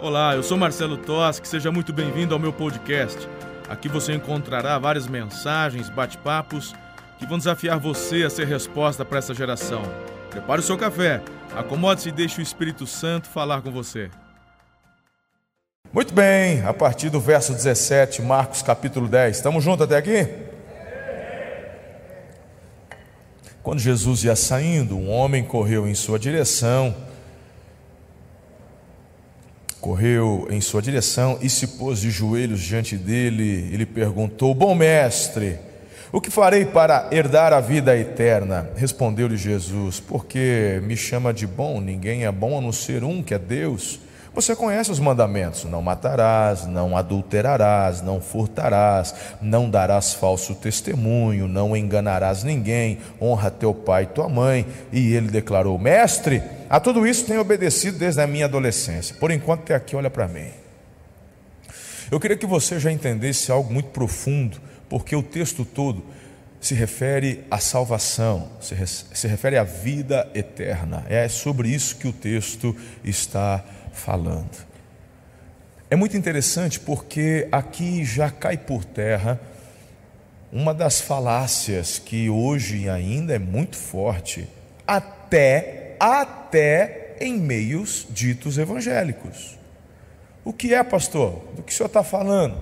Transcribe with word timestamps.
Olá, 0.00 0.34
eu 0.34 0.42
sou 0.42 0.56
Marcelo 0.56 0.96
Toschi, 0.96 1.46
seja 1.46 1.70
muito 1.70 1.92
bem-vindo 1.92 2.34
ao 2.34 2.40
meu 2.40 2.52
podcast. 2.52 3.28
Aqui 3.68 3.88
você 3.88 4.12
encontrará 4.12 4.78
várias 4.78 5.06
mensagens, 5.06 5.88
bate-papos 5.88 6.74
que 7.18 7.26
vão 7.26 7.38
desafiar 7.38 7.78
você 7.78 8.24
a 8.24 8.30
ser 8.30 8.46
resposta 8.46 9.04
para 9.04 9.18
essa 9.18 9.32
geração. 9.32 9.82
Prepare 10.30 10.60
o 10.60 10.64
seu 10.64 10.76
café, 10.76 11.22
acomode-se 11.54 12.08
e 12.08 12.12
deixe 12.12 12.40
o 12.40 12.42
Espírito 12.42 12.86
Santo 12.86 13.28
falar 13.28 13.62
com 13.62 13.70
você. 13.70 14.10
Muito 15.92 16.12
bem, 16.12 16.64
a 16.64 16.72
partir 16.72 17.10
do 17.10 17.20
verso 17.20 17.52
17, 17.52 18.22
Marcos 18.22 18.62
capítulo 18.62 19.06
10. 19.06 19.36
Estamos 19.36 19.62
juntos 19.62 19.84
até 19.84 19.96
aqui? 19.98 20.28
Quando 23.62 23.78
Jesus 23.78 24.24
ia 24.24 24.34
saindo, 24.34 24.96
um 24.96 25.10
homem 25.10 25.44
correu 25.44 25.86
em 25.86 25.94
sua 25.94 26.18
direção 26.18 27.11
correu 29.82 30.46
em 30.48 30.60
sua 30.60 30.80
direção 30.80 31.36
e 31.42 31.50
se 31.50 31.66
pôs 31.66 31.98
de 32.00 32.08
joelhos 32.08 32.60
diante 32.60 32.96
dele. 32.96 33.68
Ele 33.72 33.84
perguntou: 33.84 34.54
Bom 34.54 34.74
mestre, 34.76 35.58
o 36.12 36.20
que 36.20 36.30
farei 36.30 36.64
para 36.64 37.08
herdar 37.10 37.52
a 37.52 37.60
vida 37.60 37.98
eterna? 37.98 38.70
Respondeu-lhe 38.76 39.36
Jesus: 39.36 39.98
Porque 39.98 40.80
me 40.84 40.96
chama 40.96 41.34
de 41.34 41.46
bom, 41.46 41.80
ninguém 41.80 42.24
é 42.24 42.30
bom 42.30 42.56
a 42.56 42.60
não 42.60 42.72
ser 42.72 43.02
um, 43.02 43.22
que 43.22 43.34
é 43.34 43.38
Deus. 43.38 43.98
Você 44.34 44.56
conhece 44.56 44.90
os 44.90 44.98
mandamentos: 44.98 45.64
não 45.64 45.82
matarás, 45.82 46.66
não 46.66 46.96
adulterarás, 46.96 48.00
não 48.00 48.20
furtarás, 48.20 49.14
não 49.40 49.68
darás 49.68 50.14
falso 50.14 50.54
testemunho, 50.54 51.46
não 51.46 51.76
enganarás 51.76 52.42
ninguém, 52.42 52.98
honra 53.20 53.50
teu 53.50 53.74
pai 53.74 54.04
e 54.04 54.06
tua 54.06 54.28
mãe. 54.28 54.66
E 54.90 55.12
ele 55.12 55.28
declarou: 55.28 55.78
Mestre, 55.78 56.42
a 56.70 56.80
tudo 56.80 57.06
isso 57.06 57.26
tenho 57.26 57.40
obedecido 57.40 57.98
desde 57.98 58.20
a 58.20 58.26
minha 58.26 58.46
adolescência. 58.46 59.14
Por 59.16 59.30
enquanto, 59.30 59.60
até 59.60 59.74
aqui, 59.74 59.94
olha 59.94 60.10
para 60.10 60.26
mim. 60.26 60.48
Eu 62.10 62.20
queria 62.20 62.36
que 62.36 62.46
você 62.46 62.78
já 62.78 62.90
entendesse 62.90 63.50
algo 63.50 63.72
muito 63.72 63.88
profundo, 63.88 64.58
porque 64.88 65.16
o 65.16 65.22
texto 65.22 65.64
todo 65.64 66.04
se 66.60 66.74
refere 66.74 67.44
à 67.50 67.58
salvação, 67.58 68.48
se, 68.60 69.26
refere 69.26 69.56
à 69.58 69.64
vida 69.64 70.30
eterna. 70.32 71.04
É 71.08 71.28
sobre 71.28 71.68
isso 71.68 71.96
que 71.96 72.06
o 72.06 72.12
texto 72.12 72.76
está 73.02 73.58
falando 73.58 73.81
falando. 73.92 74.66
É 75.90 75.96
muito 75.96 76.16
interessante 76.16 76.80
porque 76.80 77.46
aqui 77.52 78.04
já 78.04 78.30
cai 78.30 78.56
por 78.56 78.84
terra 78.84 79.38
uma 80.52 80.74
das 80.74 81.00
falácias 81.00 81.98
que 81.98 82.28
hoje 82.28 82.88
ainda 82.88 83.34
é 83.34 83.38
muito 83.38 83.76
forte, 83.76 84.48
até, 84.86 85.96
até 85.98 87.16
em 87.20 87.38
meios 87.38 88.06
ditos 88.10 88.58
evangélicos. 88.58 89.58
O 90.44 90.52
que 90.52 90.74
é, 90.74 90.82
pastor? 90.82 91.42
Do 91.54 91.62
que 91.62 91.72
o 91.72 91.74
senhor 91.74 91.86
está 91.86 92.02
falando? 92.02 92.60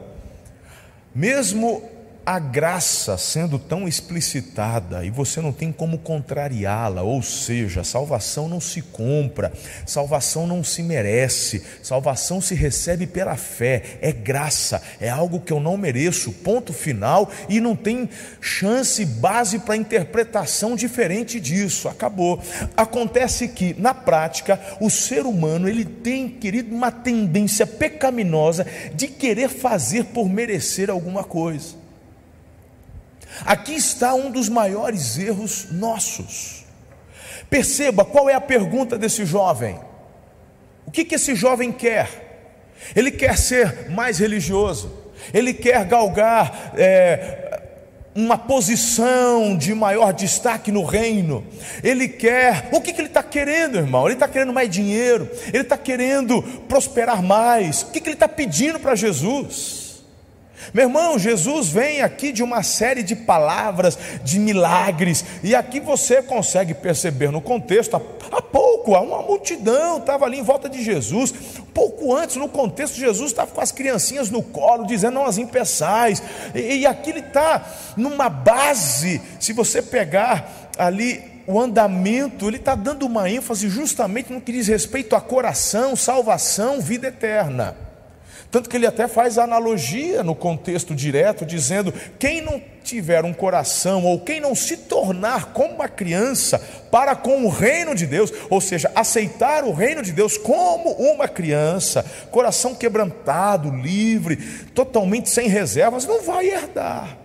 Mesmo 1.14 1.82
a 2.24 2.38
graça 2.38 3.16
sendo 3.16 3.58
tão 3.58 3.88
explicitada 3.88 5.04
e 5.04 5.10
você 5.10 5.40
não 5.40 5.52
tem 5.52 5.72
como 5.72 5.98
contrariá-la, 5.98 7.02
ou 7.02 7.22
seja, 7.22 7.82
salvação 7.82 8.48
não 8.48 8.60
se 8.60 8.82
compra, 8.82 9.52
salvação 9.86 10.46
não 10.46 10.62
se 10.62 10.82
merece, 10.82 11.62
salvação 11.82 12.41
se 12.41 12.54
recebe 12.54 13.06
pela 13.06 13.36
fé, 13.36 13.98
é 14.00 14.12
graça, 14.12 14.82
é 15.00 15.08
algo 15.08 15.41
que 15.41 15.52
eu 15.52 15.60
não 15.60 15.76
mereço, 15.76 16.32
ponto 16.32 16.72
final, 16.72 17.30
e 17.48 17.60
não 17.60 17.74
tem 17.74 18.08
chance, 18.41 19.04
base 19.04 19.58
para 19.58 19.76
interpretação 19.76 20.76
diferente 20.76 21.41
disso, 21.41 21.88
acabou. 21.88 22.41
Acontece 22.76 23.48
que, 23.48 23.74
na 23.78 23.94
prática, 23.94 24.60
o 24.80 24.91
ser 24.91 25.24
humano 25.26 25.68
ele 25.68 25.84
tem, 25.84 26.28
querido, 26.28 26.74
uma 26.74 26.92
tendência 26.92 27.66
pecaminosa 27.66 28.66
de 28.94 29.08
querer 29.08 29.48
fazer 29.48 30.04
por 30.04 30.28
merecer 30.28 30.91
alguma 30.91 31.24
coisa. 31.24 31.79
Aqui 33.44 33.75
está 33.75 34.14
um 34.14 34.31
dos 34.31 34.48
maiores 34.48 35.19
erros 35.19 35.66
nossos. 35.70 36.64
Perceba 37.48 38.04
qual 38.04 38.28
é 38.28 38.34
a 38.34 38.41
pergunta 38.41 38.97
desse 38.97 39.25
jovem. 39.25 39.78
O 40.87 40.91
que, 40.91 41.04
que 41.04 41.14
esse 41.14 41.34
jovem 41.34 41.72
quer? 41.72 42.31
Ele 42.94 43.10
quer 43.10 43.37
ser 43.37 43.91
mais 43.91 44.19
religioso, 44.19 44.91
ele 45.32 45.53
quer 45.53 45.84
galgar 45.84 46.72
é, 46.76 47.60
uma 48.14 48.37
posição 48.37 49.56
de 49.56 49.75
maior 49.75 50.12
destaque 50.12 50.72
no 50.72 50.84
reino, 50.84 51.47
ele 51.82 52.09
quer, 52.09 52.69
o 52.72 52.81
que, 52.81 52.93
que 52.93 53.00
ele 53.00 53.09
está 53.09 53.22
querendo, 53.22 53.76
irmão? 53.76 54.06
Ele 54.06 54.14
está 54.14 54.26
querendo 54.26 54.53
mais 54.53 54.69
dinheiro, 54.69 55.31
ele 55.53 55.62
está 55.62 55.76
querendo 55.76 56.43
prosperar 56.69 57.22
mais, 57.22 57.82
o 57.82 57.87
que, 57.91 58.00
que 58.00 58.09
ele 58.09 58.16
está 58.16 58.28
pedindo 58.28 58.81
para 58.81 58.97
Jesus? 58.97 59.79
Meu 60.72 60.84
irmão, 60.84 61.19
Jesus 61.19 61.69
vem 61.69 62.03
aqui 62.03 62.32
de 62.32 62.43
uma 62.43 62.62
série 62.62 63.03
de 63.03 63.16
palavras, 63.16 63.98
de 64.22 64.38
milagres, 64.38 65.25
e 65.43 65.54
aqui 65.54 65.81
você 65.81 66.22
consegue 66.22 66.75
perceber 66.75 67.31
no 67.31 67.41
contexto, 67.41 67.97
há 67.97 68.43
pouco, 68.43 68.93
uma 68.93 69.22
multidão 69.22 69.99
estava 69.99 70.25
ali 70.25 70.38
em 70.38 70.43
volta 70.43 70.69
de 70.69 70.82
Jesus, 70.82 71.32
pouco 71.75 72.15
antes, 72.15 72.37
no 72.37 72.49
contexto, 72.49 72.97
Jesus 72.97 73.31
estava 73.31 73.50
com 73.50 73.60
as 73.60 73.72
criancinhas 73.72 74.31
no 74.31 74.43
colo, 74.43 74.87
dizendo: 74.87 75.15
Não 75.15 75.26
as 75.26 75.38
impeçais, 75.38 76.22
e, 76.54 76.78
e 76.78 76.87
aqui 76.87 77.10
ele 77.10 77.20
está 77.20 77.65
numa 77.97 78.28
base, 78.28 79.20
se 79.38 79.53
você 79.53 79.82
pegar 79.82 80.70
ali 80.78 81.22
o 81.47 81.60
andamento, 81.60 82.49
ele 82.49 82.56
está 82.56 82.75
dando 82.75 83.04
uma 83.06 83.28
ênfase 83.28 83.69
justamente 83.69 84.32
no 84.32 84.41
que 84.41 84.53
diz 84.53 84.69
respeito 84.69 85.16
a 85.16 85.20
coração, 85.20 85.97
salvação, 85.97 86.81
vida 86.81 87.09
eterna. 87.09 87.89
Tanto 88.50 88.69
que 88.69 88.77
ele 88.77 88.87
até 88.87 89.06
faz 89.06 89.38
analogia 89.38 90.25
no 90.25 90.34
contexto 90.34 90.93
direto, 90.94 91.47
dizendo: 91.47 91.94
quem 92.19 92.41
não 92.41 92.61
tiver 92.83 93.25
um 93.25 93.33
coração, 93.33 94.05
ou 94.05 94.19
quem 94.19 94.41
não 94.41 94.56
se 94.56 94.77
tornar 94.77 95.53
como 95.53 95.75
uma 95.75 95.88
criança 95.88 96.59
para 96.91 97.15
com 97.15 97.44
o 97.44 97.49
reino 97.49 97.94
de 97.94 98.06
Deus, 98.06 98.33
ou 98.49 98.61
seja, 98.61 98.91
aceitar 98.94 99.62
o 99.62 99.72
reino 99.72 100.03
de 100.03 100.11
Deus 100.11 100.37
como 100.37 100.91
uma 100.94 101.28
criança, 101.28 102.05
coração 102.33 102.75
quebrantado, 102.75 103.71
livre, 103.71 104.37
totalmente 104.75 105.31
sem 105.31 105.47
reservas, 105.47 106.05
não 106.05 106.22
vai 106.22 106.49
herdar. 106.49 107.17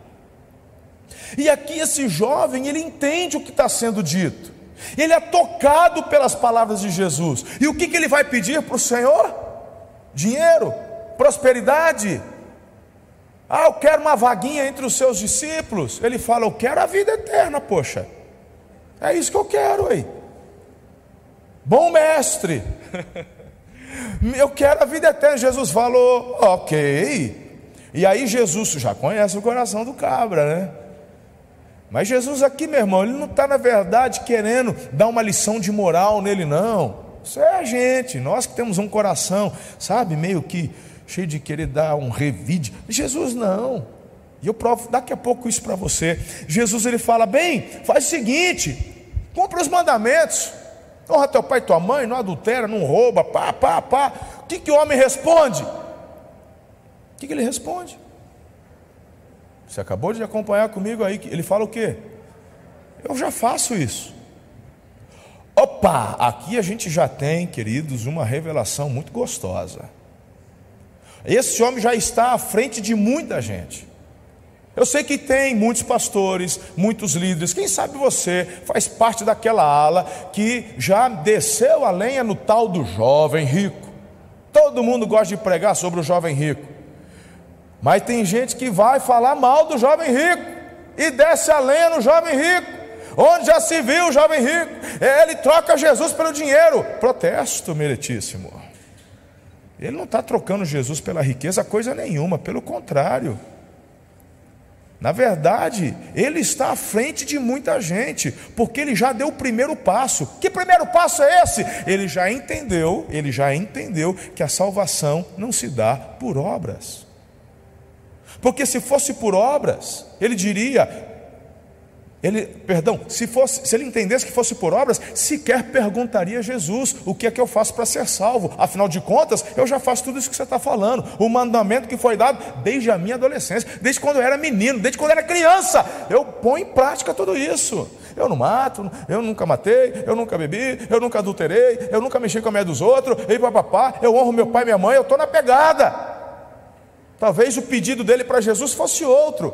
E 1.36 1.50
aqui 1.50 1.80
esse 1.80 2.08
jovem, 2.08 2.68
ele 2.68 2.80
entende 2.80 3.36
o 3.36 3.42
que 3.42 3.50
está 3.50 3.68
sendo 3.68 4.04
dito, 4.04 4.54
ele 4.96 5.14
é 5.14 5.20
tocado 5.20 6.04
pelas 6.04 6.36
palavras 6.36 6.82
de 6.82 6.92
Jesus, 6.92 7.44
e 7.60 7.68
o 7.68 7.74
que, 7.74 7.88
que 7.88 7.98
ele 7.98 8.08
vai 8.08 8.24
pedir 8.24 8.62
para 8.62 8.76
o 8.76 8.80
Senhor? 8.80 9.34
Dinheiro 10.14 10.85
prosperidade. 11.18 12.22
Ah, 13.50 13.66
eu 13.66 13.74
quero 13.74 14.02
uma 14.02 14.16
vaguinha 14.16 14.66
entre 14.66 14.86
os 14.86 14.96
seus 14.96 15.18
discípulos. 15.18 16.02
Ele 16.04 16.18
fala, 16.18 16.46
eu 16.46 16.52
quero 16.52 16.82
a 16.82 16.86
vida 16.86 17.12
eterna, 17.12 17.62
poxa. 17.62 18.08
É 19.00 19.14
isso 19.14 19.32
que 19.32 19.38
eu 19.38 19.46
quero 19.46 19.88
aí. 19.88 20.06
Bom 21.64 21.92
mestre. 21.92 22.64
eu 24.36 24.50
quero 24.50 24.82
a 24.82 24.86
vida 24.86 25.10
eterna. 25.10 25.38
Jesus 25.38 25.72
falou, 25.72 26.38
ok. 26.42 27.44
E 27.94 28.06
aí 28.06 28.28
Jesus 28.28 28.70
já 28.72 28.94
conhece 28.94 29.38
o 29.38 29.42
coração 29.42 29.86
do 29.86 29.94
cabra, 29.94 30.56
né? 30.56 30.72
Mas 31.90 32.08
Jesus 32.08 32.44
aqui, 32.44 32.68
meu 32.68 32.80
irmão, 32.80 33.04
ele 33.04 33.14
não 33.14 33.26
está 33.26 33.48
na 33.48 33.58
verdade 33.58 34.22
querendo 34.22 34.76
dar 34.92 35.08
uma 35.08 35.22
lição 35.22 35.60
de 35.60 35.72
moral 35.72 36.22
nele, 36.22 36.44
não. 36.44 37.06
Isso 37.24 37.40
é 37.40 37.56
a 37.56 37.64
gente, 37.64 38.20
nós 38.20 38.46
que 38.46 38.54
temos 38.54 38.78
um 38.78 38.88
coração, 38.88 39.52
sabe, 39.80 40.16
meio 40.16 40.42
que 40.42 40.72
cheio 41.08 41.28
de 41.28 41.40
querer 41.40 41.68
dar 41.68 41.96
um 41.96 42.10
revide. 42.10 42.74
Jesus 42.90 43.34
não. 43.34 43.88
E 44.42 44.48
eu 44.48 44.54
provo 44.54 44.90
daqui 44.90 45.12
a 45.12 45.18
pouco 45.18 45.50
isso 45.50 45.62
para 45.62 45.76
você. 45.76 46.20
Jesus 46.48 46.86
ele 46.86 46.98
fala: 46.98 47.26
bem, 47.26 47.62
faz 47.84 48.06
o 48.06 48.10
seguinte, 48.10 48.96
cumpra 49.34 49.62
os 49.62 49.68
mandamentos. 49.68 50.52
Honra 51.10 51.28
teu 51.28 51.44
pai 51.44 51.60
e 51.60 51.62
tua 51.62 51.80
mãe, 51.80 52.08
não 52.08 52.18
adultera, 52.18 52.68
não 52.68 52.84
rouba, 52.84 53.24
pá, 53.24 53.54
pá, 53.54 53.82
pá. 53.82 54.12
O 54.40 54.48
que, 54.48 54.60
que 54.60 54.72
o 54.72 54.76
homem 54.76 54.98
responde? 54.98 55.62
O 55.64 57.18
que, 57.18 57.28
que 57.28 57.34
ele 57.34 57.44
responde? 57.44 57.98
Você 59.68 59.82
acabou 59.82 60.14
de 60.14 60.24
acompanhar 60.24 60.70
comigo 60.70 61.04
aí, 61.04 61.20
ele 61.26 61.44
fala 61.44 61.64
o 61.64 61.68
quê? 61.68 61.98
Eu 63.04 63.16
já 63.16 63.30
faço 63.30 63.76
isso. 63.76 64.14
Opa, 65.56 66.16
aqui 66.20 66.58
a 66.58 66.62
gente 66.62 66.90
já 66.90 67.08
tem, 67.08 67.48
queridos, 67.48 68.06
uma 68.06 68.26
revelação 68.26 68.90
muito 68.90 69.12
gostosa. 69.12 69.90
Esse 71.26 71.62
homem 71.64 71.82
já 71.82 71.96
está 71.96 72.34
à 72.34 72.38
frente 72.38 72.80
de 72.80 72.94
muita 72.94 73.42
gente. 73.42 73.88
Eu 74.76 74.86
sei 74.86 75.04
que 75.04 75.18
tem 75.18 75.56
muitos 75.56 75.84
pastores, 75.84 76.60
muitos 76.76 77.14
líderes, 77.14 77.54
quem 77.54 77.68
sabe 77.68 77.98
você 77.98 78.46
faz 78.66 78.88
parte 78.88 79.24
daquela 79.24 79.64
ala 79.64 80.04
que 80.34 80.66
já 80.78 81.08
desceu 81.08 81.86
a 81.86 81.92
lenha 81.92 82.24
no 82.24 82.36
tal 82.36 82.68
do 82.68 82.84
jovem 82.84 83.46
rico. 83.46 83.90
Todo 84.52 84.84
mundo 84.84 85.08
gosta 85.08 85.28
de 85.28 85.38
pregar 85.38 85.76
sobre 85.76 86.02
o 86.02 86.04
jovem 86.04 86.36
rico, 86.36 86.64
mas 87.82 88.04
tem 88.04 88.26
gente 88.26 88.56
que 88.56 88.70
vai 88.70 89.00
falar 89.00 89.36
mal 89.36 89.66
do 89.68 89.78
jovem 89.78 90.12
rico 90.12 90.44
e 90.98 91.10
desce 91.10 91.52
a 91.52 91.60
lenha 91.60 91.92
no 91.92 92.02
jovem 92.02 92.36
rico. 92.36 92.72
Onde 93.18 93.46
já 93.46 93.62
se 93.62 93.82
viu 93.82 94.10
o 94.10 94.12
jovem 94.12 94.42
rico? 94.42 94.72
Ele 95.00 95.36
troca 95.36 95.78
Jesus 95.78 96.12
pelo 96.12 96.34
dinheiro. 96.34 96.84
Protesto, 97.00 97.74
meritíssimo. 97.74 98.65
Ele 99.80 99.96
não 99.96 100.06
está 100.06 100.22
trocando 100.22 100.64
Jesus 100.64 101.00
pela 101.02 101.22
riqueza, 101.22 101.64
coisa 101.64 101.94
nenhuma, 101.94 102.38
pelo 102.38 102.62
contrário. 102.62 103.38
Na 105.00 105.12
verdade, 105.12 105.96
ele 106.16 106.40
está 106.40 106.72
à 106.72 106.76
frente 106.76 107.26
de 107.26 107.38
muita 107.38 107.80
gente, 107.82 108.32
porque 108.56 108.80
ele 108.80 108.96
já 108.96 109.12
deu 109.12 109.28
o 109.28 109.34
primeiro 109.34 109.76
passo. 109.76 110.26
Que 110.40 110.50
primeiro 110.50 110.88
passo 110.88 111.22
é 111.22 111.44
esse? 111.44 111.66
Ele 111.86 112.08
já 112.08 112.32
entendeu, 112.32 113.06
ele 113.10 113.32
já 113.32 113.54
entendeu 113.54 114.14
que 114.14 114.42
a 114.42 114.48
salvação 114.48 115.26
não 115.38 115.52
se 115.52 115.68
dá 115.68 115.96
por 115.96 116.38
obras. 116.38 117.06
Porque 118.42 118.66
se 118.66 118.80
fosse 118.80 119.14
por 119.16 119.36
obras, 119.36 120.06
ele 120.20 120.36
diria: 120.36 121.15
ele, 122.24 122.48
perdão, 122.48 123.02
se, 123.08 123.28
fosse, 123.28 123.68
se 123.68 123.76
ele 123.76 123.84
entendesse 123.84 124.26
que 124.26 124.32
fosse 124.32 124.56
por 124.56 124.74
obras, 124.74 125.00
sequer 125.14 125.66
perguntaria 125.66 126.40
a 126.40 126.42
Jesus: 126.42 126.96
o 127.06 127.14
que 127.14 127.28
é 127.28 127.32
que 127.32 127.40
eu 127.40 127.46
faço 127.46 127.74
para 127.74 127.86
ser 127.86 128.08
salvo? 128.08 128.52
Afinal 128.58 128.88
de 128.88 129.00
contas, 129.00 129.46
eu 129.56 129.68
já 129.68 129.80
faço 129.80 130.06
tudo 130.06 130.18
isso 130.18 130.30
que 130.30 130.36
você 130.36 130.44
está 130.44 130.58
falando. 130.58 131.06
O 131.20 131.30
mandamento 131.30 131.88
que 131.88 131.98
foi 131.98 132.18
dado 132.18 132.40
desde 132.64 132.90
a 132.90 132.98
minha 132.98 133.16
adolescência, 133.16 133.70
desde 133.80 134.02
quando 134.02 134.16
eu 134.18 134.24
era 134.24 134.38
menino, 134.38 134.80
desde 134.80 134.98
quando 134.98 135.12
eu 135.12 135.18
era 135.18 135.28
criança, 135.28 135.86
eu 136.10 136.26
ponho 136.26 136.66
em 136.66 136.74
prática 136.74 137.14
tudo 137.14 137.38
isso. 137.38 137.88
Eu 138.16 138.28
não 138.28 138.36
mato, 138.36 138.90
eu 139.08 139.22
nunca 139.22 139.46
matei, 139.46 140.04
eu 140.08 140.16
nunca 140.16 140.38
bebi, 140.38 140.88
eu 140.90 141.00
nunca 141.00 141.20
adulterei, 141.20 141.90
eu 141.92 142.02
nunca 142.02 142.20
mexi 142.20 142.42
com 142.42 142.48
a 142.48 142.52
mulher 142.52 142.66
dos 142.66 142.82
outros, 142.82 143.18
e 143.30 143.38
papapá, 143.38 143.96
eu 144.02 144.16
honro 144.16 144.32
meu 144.32 144.48
pai 144.48 144.64
e 144.64 144.66
minha 144.66 144.78
mãe, 144.78 144.96
eu 144.96 145.04
estou 145.04 145.18
na 145.18 145.28
pegada. 145.28 145.94
Talvez 147.20 147.56
o 147.58 147.62
pedido 147.62 148.04
dele 148.04 148.24
para 148.24 148.42
Jesus 148.42 148.74
fosse 148.74 149.06
outro. 149.06 149.54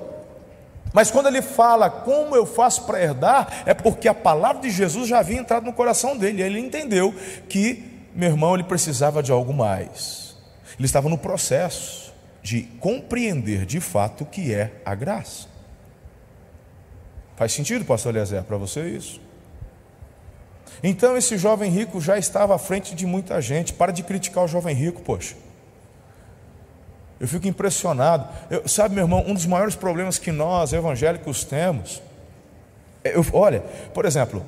Mas 0.93 1.09
quando 1.09 1.27
ele 1.27 1.41
fala 1.41 1.89
como 1.89 2.35
eu 2.35 2.45
faço 2.45 2.83
para 2.83 3.01
herdar, 3.01 3.63
é 3.65 3.73
porque 3.73 4.07
a 4.07 4.13
palavra 4.13 4.61
de 4.61 4.69
Jesus 4.69 5.07
já 5.07 5.19
havia 5.19 5.39
entrado 5.39 5.65
no 5.65 5.73
coração 5.73 6.17
dele. 6.17 6.41
Ele 6.41 6.59
entendeu 6.59 7.13
que, 7.47 8.07
meu 8.13 8.29
irmão, 8.29 8.53
ele 8.55 8.63
precisava 8.63 9.23
de 9.23 9.31
algo 9.31 9.53
mais. 9.53 10.35
Ele 10.77 10.85
estava 10.85 11.07
no 11.07 11.17
processo 11.17 12.13
de 12.41 12.63
compreender 12.79 13.65
de 13.65 13.79
fato 13.79 14.23
o 14.23 14.25
que 14.25 14.53
é 14.53 14.81
a 14.83 14.95
graça. 14.95 15.47
Faz 17.35 17.53
sentido, 17.53 17.85
pastor 17.85 18.13
Eliezer, 18.13 18.43
para 18.43 18.57
você 18.57 18.89
isso? 18.89 19.21
Então 20.83 21.15
esse 21.15 21.37
jovem 21.37 21.71
rico 21.71 22.01
já 22.01 22.17
estava 22.17 22.55
à 22.55 22.57
frente 22.57 22.95
de 22.95 23.05
muita 23.05 23.39
gente. 23.41 23.73
Para 23.73 23.91
de 23.91 24.03
criticar 24.03 24.43
o 24.43 24.47
jovem 24.47 24.75
rico, 24.75 25.01
poxa. 25.01 25.35
Eu 27.21 27.27
fico 27.27 27.47
impressionado. 27.47 28.27
Eu, 28.49 28.67
sabe, 28.67 28.95
meu 28.95 29.03
irmão, 29.03 29.23
um 29.27 29.35
dos 29.35 29.45
maiores 29.45 29.75
problemas 29.75 30.17
que 30.17 30.31
nós 30.31 30.73
evangélicos 30.73 31.43
temos. 31.43 32.01
É, 33.03 33.15
eu, 33.15 33.23
olha, 33.31 33.59
por 33.93 34.05
exemplo, 34.05 34.43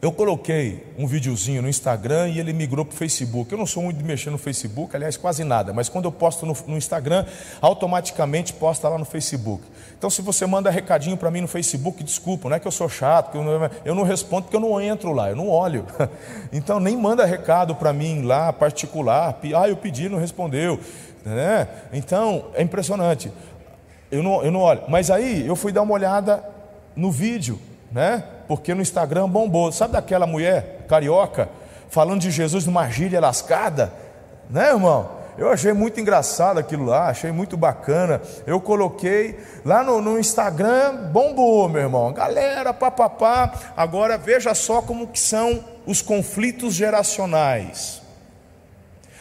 eu 0.00 0.12
coloquei 0.12 0.86
um 0.98 1.06
videozinho 1.06 1.62
no 1.62 1.68
Instagram 1.68 2.28
e 2.28 2.38
ele 2.38 2.52
migrou 2.52 2.84
para 2.84 2.94
o 2.94 2.96
Facebook. 2.96 3.50
Eu 3.50 3.58
não 3.58 3.66
sou 3.66 3.82
muito 3.82 3.96
de 3.96 4.04
mexer 4.04 4.30
no 4.30 4.36
Facebook, 4.36 4.94
aliás, 4.94 5.16
quase 5.16 5.42
nada, 5.42 5.72
mas 5.72 5.88
quando 5.88 6.04
eu 6.04 6.12
posto 6.12 6.44
no, 6.44 6.54
no 6.66 6.76
Instagram, 6.76 7.24
automaticamente 7.60 8.52
posta 8.52 8.88
lá 8.88 8.98
no 8.98 9.06
Facebook. 9.06 9.64
Então, 9.96 10.10
se 10.10 10.20
você 10.20 10.44
manda 10.44 10.70
recadinho 10.70 11.16
para 11.16 11.30
mim 11.30 11.40
no 11.40 11.48
Facebook, 11.48 12.04
desculpa, 12.04 12.48
não 12.48 12.56
é 12.56 12.60
que 12.60 12.68
eu 12.68 12.72
sou 12.72 12.88
chato, 12.88 13.36
eu, 13.36 13.42
não, 13.42 13.70
eu 13.84 13.94
não 13.94 14.02
respondo 14.02 14.42
porque 14.42 14.56
eu 14.56 14.60
não 14.60 14.78
entro 14.78 15.12
lá, 15.12 15.30
eu 15.30 15.36
não 15.36 15.48
olho. 15.48 15.86
Então, 16.52 16.78
nem 16.78 16.96
manda 16.96 17.24
recado 17.24 17.74
para 17.74 17.92
mim 17.92 18.22
lá, 18.22 18.52
particular. 18.52 19.38
Ah, 19.54 19.68
eu 19.68 19.76
pedi, 19.76 20.08
não 20.08 20.18
respondeu. 20.18 20.78
Né? 21.24 21.66
Então, 21.92 22.46
é 22.54 22.62
impressionante. 22.62 23.32
Eu 24.10 24.22
não, 24.22 24.42
eu 24.42 24.50
não 24.50 24.60
olho. 24.60 24.82
Mas 24.88 25.10
aí 25.10 25.46
eu 25.46 25.56
fui 25.56 25.72
dar 25.72 25.82
uma 25.82 25.92
olhada 25.92 26.42
no 26.94 27.10
vídeo, 27.10 27.58
né? 27.90 28.22
Porque 28.46 28.74
no 28.74 28.82
Instagram 28.82 29.28
bombou. 29.28 29.72
Sabe 29.72 29.94
daquela 29.94 30.26
mulher 30.26 30.84
carioca 30.88 31.48
falando 31.88 32.20
de 32.20 32.30
Jesus 32.30 32.66
numa 32.66 32.88
gíria 32.88 33.20
lascada? 33.20 33.92
Né, 34.48 34.68
irmão? 34.68 35.16
Eu 35.38 35.50
achei 35.50 35.72
muito 35.74 36.00
engraçado 36.00 36.58
aquilo 36.58 36.86
lá, 36.86 37.08
achei 37.08 37.30
muito 37.30 37.56
bacana. 37.58 38.22
Eu 38.46 38.58
coloquei 38.58 39.38
lá 39.64 39.84
no, 39.84 40.00
no 40.00 40.18
Instagram, 40.18 41.10
bombou, 41.12 41.68
meu 41.68 41.82
irmão. 41.82 42.12
Galera, 42.12 42.72
papapá. 42.72 43.52
Agora 43.76 44.16
veja 44.16 44.54
só 44.54 44.80
como 44.80 45.06
que 45.06 45.20
são 45.20 45.62
os 45.86 46.00
conflitos 46.00 46.74
geracionais. 46.74 48.00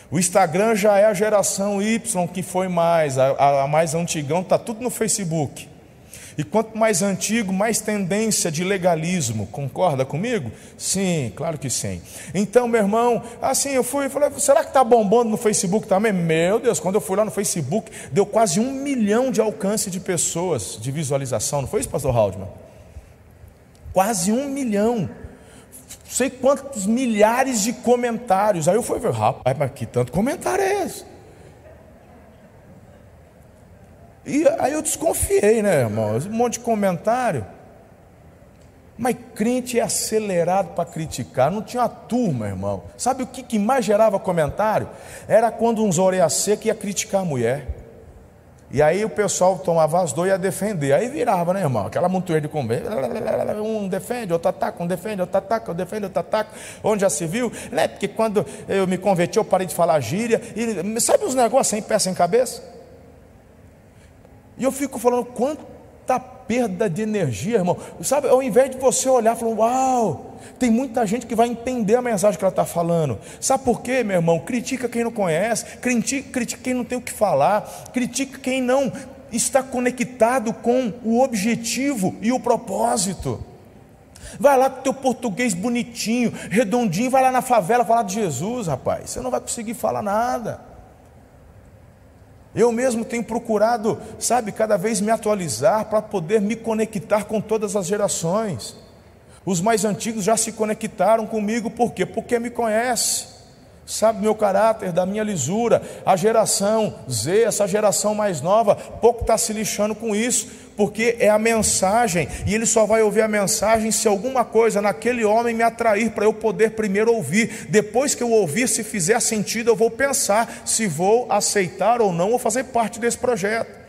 O 0.09 0.17
Instagram 0.17 0.75
já 0.75 0.97
é 0.97 1.05
a 1.05 1.13
geração 1.13 1.81
Y 1.81 2.27
que 2.27 2.41
foi 2.41 2.69
mais, 2.69 3.17
a, 3.17 3.63
a 3.63 3.67
mais 3.67 3.93
antigão, 3.93 4.39
está 4.39 4.57
tudo 4.57 4.81
no 4.81 4.89
Facebook. 4.89 5.67
E 6.37 6.43
quanto 6.43 6.77
mais 6.77 7.01
antigo, 7.01 7.53
mais 7.53 7.79
tendência 7.79 8.51
de 8.51 8.63
legalismo. 8.63 9.47
Concorda 9.47 10.03
comigo? 10.03 10.51
Sim, 10.77 11.31
claro 11.35 11.57
que 11.57 11.69
sim. 11.69 12.01
Então, 12.33 12.67
meu 12.67 12.81
irmão, 12.81 13.21
assim 13.41 13.69
eu 13.71 13.83
fui 13.83 14.09
falei: 14.09 14.29
será 14.37 14.61
que 14.61 14.69
está 14.69 14.83
bombando 14.83 15.29
no 15.29 15.37
Facebook 15.37 15.87
também? 15.87 16.11
Meu 16.11 16.59
Deus, 16.59 16.79
quando 16.79 16.95
eu 16.95 17.01
fui 17.01 17.15
lá 17.15 17.23
no 17.23 17.31
Facebook, 17.31 17.91
deu 18.11 18.25
quase 18.25 18.59
um 18.59 18.71
milhão 18.71 19.31
de 19.31 19.39
alcance 19.39 19.89
de 19.89 19.99
pessoas 19.99 20.77
de 20.79 20.91
visualização. 20.91 21.61
Não 21.61 21.67
foi 21.67 21.79
isso, 21.79 21.89
pastor 21.89 22.15
Haldman? 22.15 22.47
Quase 23.93 24.31
um 24.31 24.49
milhão 24.49 25.09
sei 26.15 26.29
quantos 26.29 26.85
milhares 26.85 27.61
de 27.61 27.73
comentários. 27.73 28.67
Aí 28.67 28.75
eu 28.75 28.83
fui 28.83 28.99
ver, 28.99 29.11
rapaz, 29.11 29.57
mas 29.57 29.71
que 29.71 29.85
tanto 29.85 30.11
comentário 30.11 30.63
é 30.63 30.85
esse? 30.85 31.14
E 34.25 34.45
aí 34.59 34.73
eu 34.73 34.81
desconfiei, 34.81 35.61
né, 35.61 35.81
irmão? 35.81 36.17
Um 36.17 36.31
monte 36.31 36.53
de 36.53 36.59
comentário. 36.61 37.45
Mas 38.97 39.15
crente 39.35 39.79
é 39.79 39.83
acelerado 39.83 40.69
para 40.69 40.85
criticar. 40.85 41.51
Não 41.51 41.61
tinha 41.61 41.83
uma 41.83 41.89
turma, 41.89 42.47
irmão. 42.47 42.83
Sabe 42.97 43.23
o 43.23 43.27
que, 43.27 43.43
que 43.43 43.59
mais 43.59 43.83
gerava 43.83 44.17
comentário? 44.17 44.89
Era 45.27 45.51
quando 45.51 45.83
uns 45.83 45.99
orelha 45.99 46.29
seca 46.29 46.67
ia 46.67 46.75
criticar 46.75 47.21
a 47.21 47.25
mulher. 47.25 47.67
E 48.71 48.81
aí 48.81 49.05
o 49.05 49.09
pessoal 49.09 49.59
tomava 49.59 50.01
as 50.01 50.11
dores 50.11 50.31
e 50.31 50.33
ia 50.33 50.39
defender. 50.39 50.93
Aí 50.93 51.07
virava, 51.07 51.53
né, 51.53 51.61
irmão? 51.61 51.85
Aquela 51.85 52.09
montoeira 52.09 52.41
de 52.41 52.47
conversa. 52.47 52.89
Um 53.61 53.87
defende, 53.87 54.33
outro 54.33 54.49
ataca, 54.49 54.81
um 54.81 54.87
defende, 54.87 55.21
outro 55.21 55.37
ataca, 55.37 55.71
um 55.71 55.75
defende, 55.75 56.05
outro 56.05 56.19
ataca. 56.19 56.49
Onde 56.83 57.01
já 57.01 57.09
se 57.09 57.27
viu? 57.27 57.51
Né? 57.71 57.87
Porque 57.87 58.07
quando 58.07 58.45
eu 58.67 58.87
me 58.87 58.97
converti, 58.97 59.37
eu 59.37 59.45
parei 59.45 59.67
de 59.67 59.75
falar 59.75 59.99
gíria. 59.99 60.41
E 60.55 60.99
sabe 61.01 61.25
os 61.25 61.35
negócios 61.35 61.67
sem 61.67 61.81
pé, 61.81 61.99
sem 61.99 62.13
cabeça? 62.13 62.74
E 64.57 64.63
eu 64.63 64.71
fico 64.71 64.97
falando, 64.99 65.25
quanta 65.25 66.19
perda 66.19 66.89
de 66.89 67.01
energia, 67.01 67.57
irmão. 67.57 67.77
Sabe, 68.01 68.27
ao 68.27 68.41
invés 68.41 68.69
de 68.69 68.77
você 68.77 69.09
olhar 69.09 69.35
e 69.35 69.39
falar, 69.39 69.55
uau, 69.55 70.35
tem 70.59 70.69
muita 70.69 71.05
gente 71.05 71.25
que 71.25 71.35
vai 71.35 71.47
entender 71.47 71.95
a 71.95 72.01
mensagem 72.01 72.37
que 72.37 72.43
ela 72.43 72.51
está 72.51 72.65
falando. 72.65 73.17
Sabe 73.39 73.63
por 73.63 73.81
quê, 73.81 74.03
meu 74.03 74.17
irmão? 74.17 74.39
Critica 74.39 74.87
quem 74.87 75.03
não 75.03 75.11
conhece, 75.11 75.65
critica, 75.77 76.29
critica 76.31 76.61
quem 76.63 76.73
não 76.73 76.83
tem 76.83 76.97
o 76.97 77.01
que 77.01 77.11
falar, 77.11 77.61
critica 77.91 78.39
quem 78.39 78.61
não 78.61 78.91
está 79.31 79.61
conectado 79.61 80.53
com 80.53 80.93
o 81.03 81.21
objetivo 81.21 82.15
e 82.21 82.31
o 82.31 82.39
propósito. 82.39 83.43
Vai 84.39 84.57
lá 84.57 84.69
com 84.69 84.81
teu 84.81 84.93
português 84.93 85.53
bonitinho, 85.53 86.33
redondinho, 86.49 87.09
vai 87.09 87.21
lá 87.21 87.31
na 87.31 87.41
favela 87.41 87.85
falar 87.85 88.03
de 88.03 88.15
Jesus, 88.15 88.67
rapaz. 88.67 89.11
Você 89.11 89.21
não 89.21 89.31
vai 89.31 89.39
conseguir 89.39 89.73
falar 89.73 90.01
nada. 90.01 90.74
Eu 92.55 92.71
mesmo 92.71 93.03
tenho 93.03 93.23
procurado, 93.23 94.01
sabe, 94.17 94.53
cada 94.53 94.77
vez 94.77 95.01
me 95.01 95.11
atualizar 95.11 95.85
para 95.85 96.01
poder 96.01 96.39
me 96.39 96.55
conectar 96.55 97.25
com 97.25 97.41
todas 97.41 97.75
as 97.75 97.85
gerações. 97.85 98.75
Os 99.45 99.59
mais 99.59 99.83
antigos 99.83 100.23
já 100.23 100.37
se 100.37 100.53
conectaram 100.53 101.27
comigo, 101.27 101.69
por 101.69 101.91
quê? 101.91 102.05
Porque 102.05 102.39
me 102.39 102.49
conhece, 102.49 103.27
sabe 103.85 104.21
meu 104.21 104.33
caráter, 104.33 104.91
da 104.91 105.05
minha 105.05 105.23
lisura. 105.23 105.81
A 106.05 106.15
geração 106.15 106.95
Z, 107.09 107.43
essa 107.43 107.67
geração 107.67 108.15
mais 108.15 108.41
nova, 108.41 108.75
pouco 108.75 109.21
está 109.21 109.37
se 109.37 109.53
lixando 109.53 109.93
com 109.93 110.15
isso, 110.15 110.47
porque 110.75 111.15
é 111.19 111.29
a 111.29 111.39
mensagem, 111.39 112.27
e 112.45 112.53
ele 112.53 112.65
só 112.65 112.85
vai 112.85 113.01
ouvir 113.01 113.21
a 113.21 113.27
mensagem 113.27 113.91
se 113.91 114.07
alguma 114.07 114.43
coisa 114.43 114.81
naquele 114.81 115.23
homem 115.23 115.55
me 115.55 115.63
atrair 115.63 116.11
para 116.11 116.25
eu 116.25 116.33
poder 116.33 116.71
primeiro 116.71 117.13
ouvir. 117.13 117.67
Depois 117.69 118.13
que 118.13 118.23
eu 118.23 118.31
ouvir, 118.31 118.67
se 118.67 118.83
fizer 118.83 119.19
sentido, 119.21 119.69
eu 119.69 119.75
vou 119.75 119.89
pensar 119.89 120.63
se 120.65 120.87
vou 120.87 121.27
aceitar 121.29 122.01
ou 122.01 122.11
não 122.11 122.31
ou 122.31 122.39
fazer 122.39 122.65
parte 122.65 122.99
desse 122.99 123.17
projeto. 123.17 123.85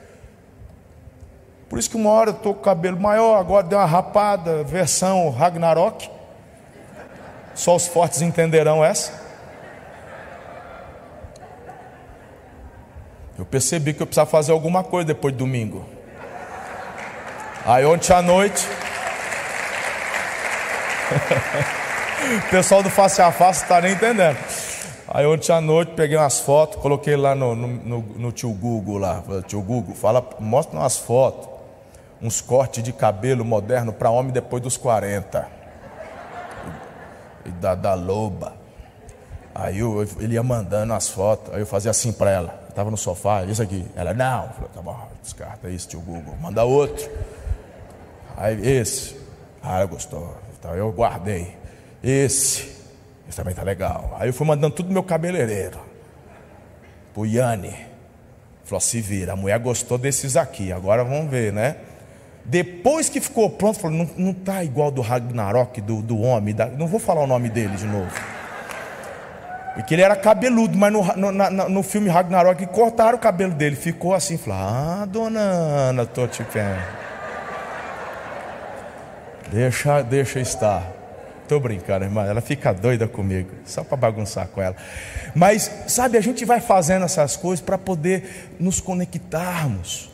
Por 1.68 1.80
isso 1.80 1.90
que 1.90 1.96
uma 1.96 2.10
hora 2.10 2.30
eu 2.30 2.34
estou 2.36 2.54
com 2.54 2.60
o 2.60 2.62
cabelo 2.62 3.00
maior, 3.00 3.40
agora 3.40 3.66
deu 3.66 3.78
uma 3.78 3.84
rapada, 3.84 4.62
versão 4.62 5.28
Ragnarok. 5.30 6.08
Só 7.56 7.74
os 7.74 7.88
fortes 7.88 8.22
entenderão 8.22 8.84
essa. 8.84 9.25
Eu 13.38 13.44
percebi 13.44 13.92
que 13.92 14.02
eu 14.02 14.06
precisava 14.06 14.30
fazer 14.30 14.52
alguma 14.52 14.82
coisa 14.82 15.06
depois 15.06 15.34
de 15.34 15.38
domingo. 15.38 15.84
Aí 17.64 17.84
ontem 17.84 18.12
à 18.12 18.22
noite. 18.22 18.66
o 22.46 22.50
pessoal 22.50 22.82
do 22.82 22.90
face 22.90 23.20
a 23.20 23.30
face 23.30 23.62
está 23.62 23.80
nem 23.80 23.92
entendendo. 23.92 24.38
Aí 25.08 25.26
ontem 25.26 25.52
à 25.52 25.60
noite 25.60 25.92
peguei 25.94 26.16
umas 26.16 26.40
fotos, 26.40 26.80
coloquei 26.80 27.16
lá 27.16 27.34
no, 27.34 27.54
no, 27.54 27.66
no, 27.66 28.00
no 28.00 28.32
tio 28.32 28.50
Google 28.50 28.98
lá. 28.98 29.22
Tio 29.46 29.60
Google, 29.60 29.94
fala, 29.94 30.26
mostra 30.40 30.78
umas 30.78 30.96
fotos 30.96 31.56
uns 32.20 32.40
cortes 32.40 32.82
de 32.82 32.92
cabelo 32.92 33.44
moderno 33.44 33.92
para 33.92 34.10
homem 34.10 34.32
depois 34.32 34.62
dos 34.62 34.76
40. 34.76 35.48
E 37.44 37.50
da, 37.50 37.74
da 37.74 37.94
loba. 37.94 38.54
Aí 39.54 39.78
eu, 39.78 40.06
ele 40.18 40.34
ia 40.34 40.42
mandando 40.42 40.92
as 40.92 41.08
fotos, 41.08 41.54
aí 41.54 41.60
eu 41.60 41.66
fazia 41.66 41.90
assim 41.90 42.12
para 42.12 42.30
ela. 42.30 42.65
Eu 42.76 42.80
tava 42.84 42.90
no 42.90 42.96
sofá, 42.98 43.42
isso 43.44 43.62
aqui. 43.62 43.86
Ela, 43.96 44.12
não. 44.12 44.50
Falei, 44.50 44.68
tá 44.74 44.82
bom, 44.82 45.08
descarta 45.22 45.70
isso, 45.70 45.88
tio 45.88 46.00
Google. 46.02 46.36
Manda 46.42 46.62
outro. 46.62 47.10
Aí, 48.36 48.68
esse. 48.68 49.16
Ah, 49.62 49.78
ela 49.78 49.86
gostou. 49.86 50.36
Então 50.58 50.74
eu 50.74 50.92
guardei. 50.92 51.56
Esse. 52.04 52.76
Esse 53.26 53.34
também 53.34 53.54
tá 53.54 53.62
legal. 53.62 54.14
Aí 54.20 54.28
eu 54.28 54.34
fui 54.34 54.46
mandando 54.46 54.74
tudo 54.74 54.92
meu 54.92 55.02
cabeleireiro. 55.02 55.80
Pro 57.14 57.24
Yane. 57.24 57.74
Falou, 58.62 58.80
se 58.80 59.00
vira, 59.00 59.32
a 59.32 59.36
mulher 59.36 59.58
gostou 59.58 59.96
desses 59.96 60.36
aqui, 60.36 60.70
agora 60.70 61.02
vamos 61.02 61.30
ver, 61.30 61.52
né? 61.52 61.76
Depois 62.44 63.08
que 63.08 63.20
ficou 63.20 63.48
pronto, 63.48 63.78
falou, 63.78 63.96
não, 63.96 64.10
não 64.18 64.34
tá 64.34 64.62
igual 64.62 64.90
do 64.90 65.00
Ragnarok, 65.00 65.80
do, 65.80 66.02
do 66.02 66.20
homem, 66.20 66.54
da... 66.54 66.66
não 66.66 66.88
vou 66.88 67.00
falar 67.00 67.22
o 67.22 67.26
nome 67.26 67.48
dele 67.48 67.76
de 67.76 67.86
novo. 67.86 68.35
Porque 69.76 69.94
ele 69.94 70.00
era 70.00 70.16
cabeludo, 70.16 70.76
mas 70.76 70.90
no, 70.90 71.02
no, 71.30 71.68
no 71.68 71.82
filme 71.82 72.08
Ragnarok 72.08 72.64
cortaram 72.68 73.18
o 73.18 73.20
cabelo 73.20 73.52
dele, 73.52 73.76
ficou 73.76 74.14
assim, 74.14 74.38
falou, 74.38 74.58
ah, 74.58 75.06
dona 75.06 75.38
Ana, 75.38 76.06
tô 76.06 76.26
te 76.26 76.42
vendo. 76.42 76.82
Deixa, 79.52 80.02
deixa 80.02 80.40
estar. 80.40 80.82
Estou 81.42 81.60
brincando, 81.60 82.06
irmã. 82.06 82.24
Ela 82.24 82.40
fica 82.40 82.72
doida 82.72 83.06
comigo, 83.06 83.50
só 83.66 83.84
para 83.84 83.98
bagunçar 83.98 84.48
com 84.48 84.62
ela. 84.62 84.74
Mas, 85.34 85.70
sabe, 85.86 86.16
a 86.16 86.22
gente 86.22 86.44
vai 86.46 86.58
fazendo 86.58 87.04
essas 87.04 87.36
coisas 87.36 87.64
para 87.64 87.76
poder 87.76 88.56
nos 88.58 88.80
conectarmos, 88.80 90.10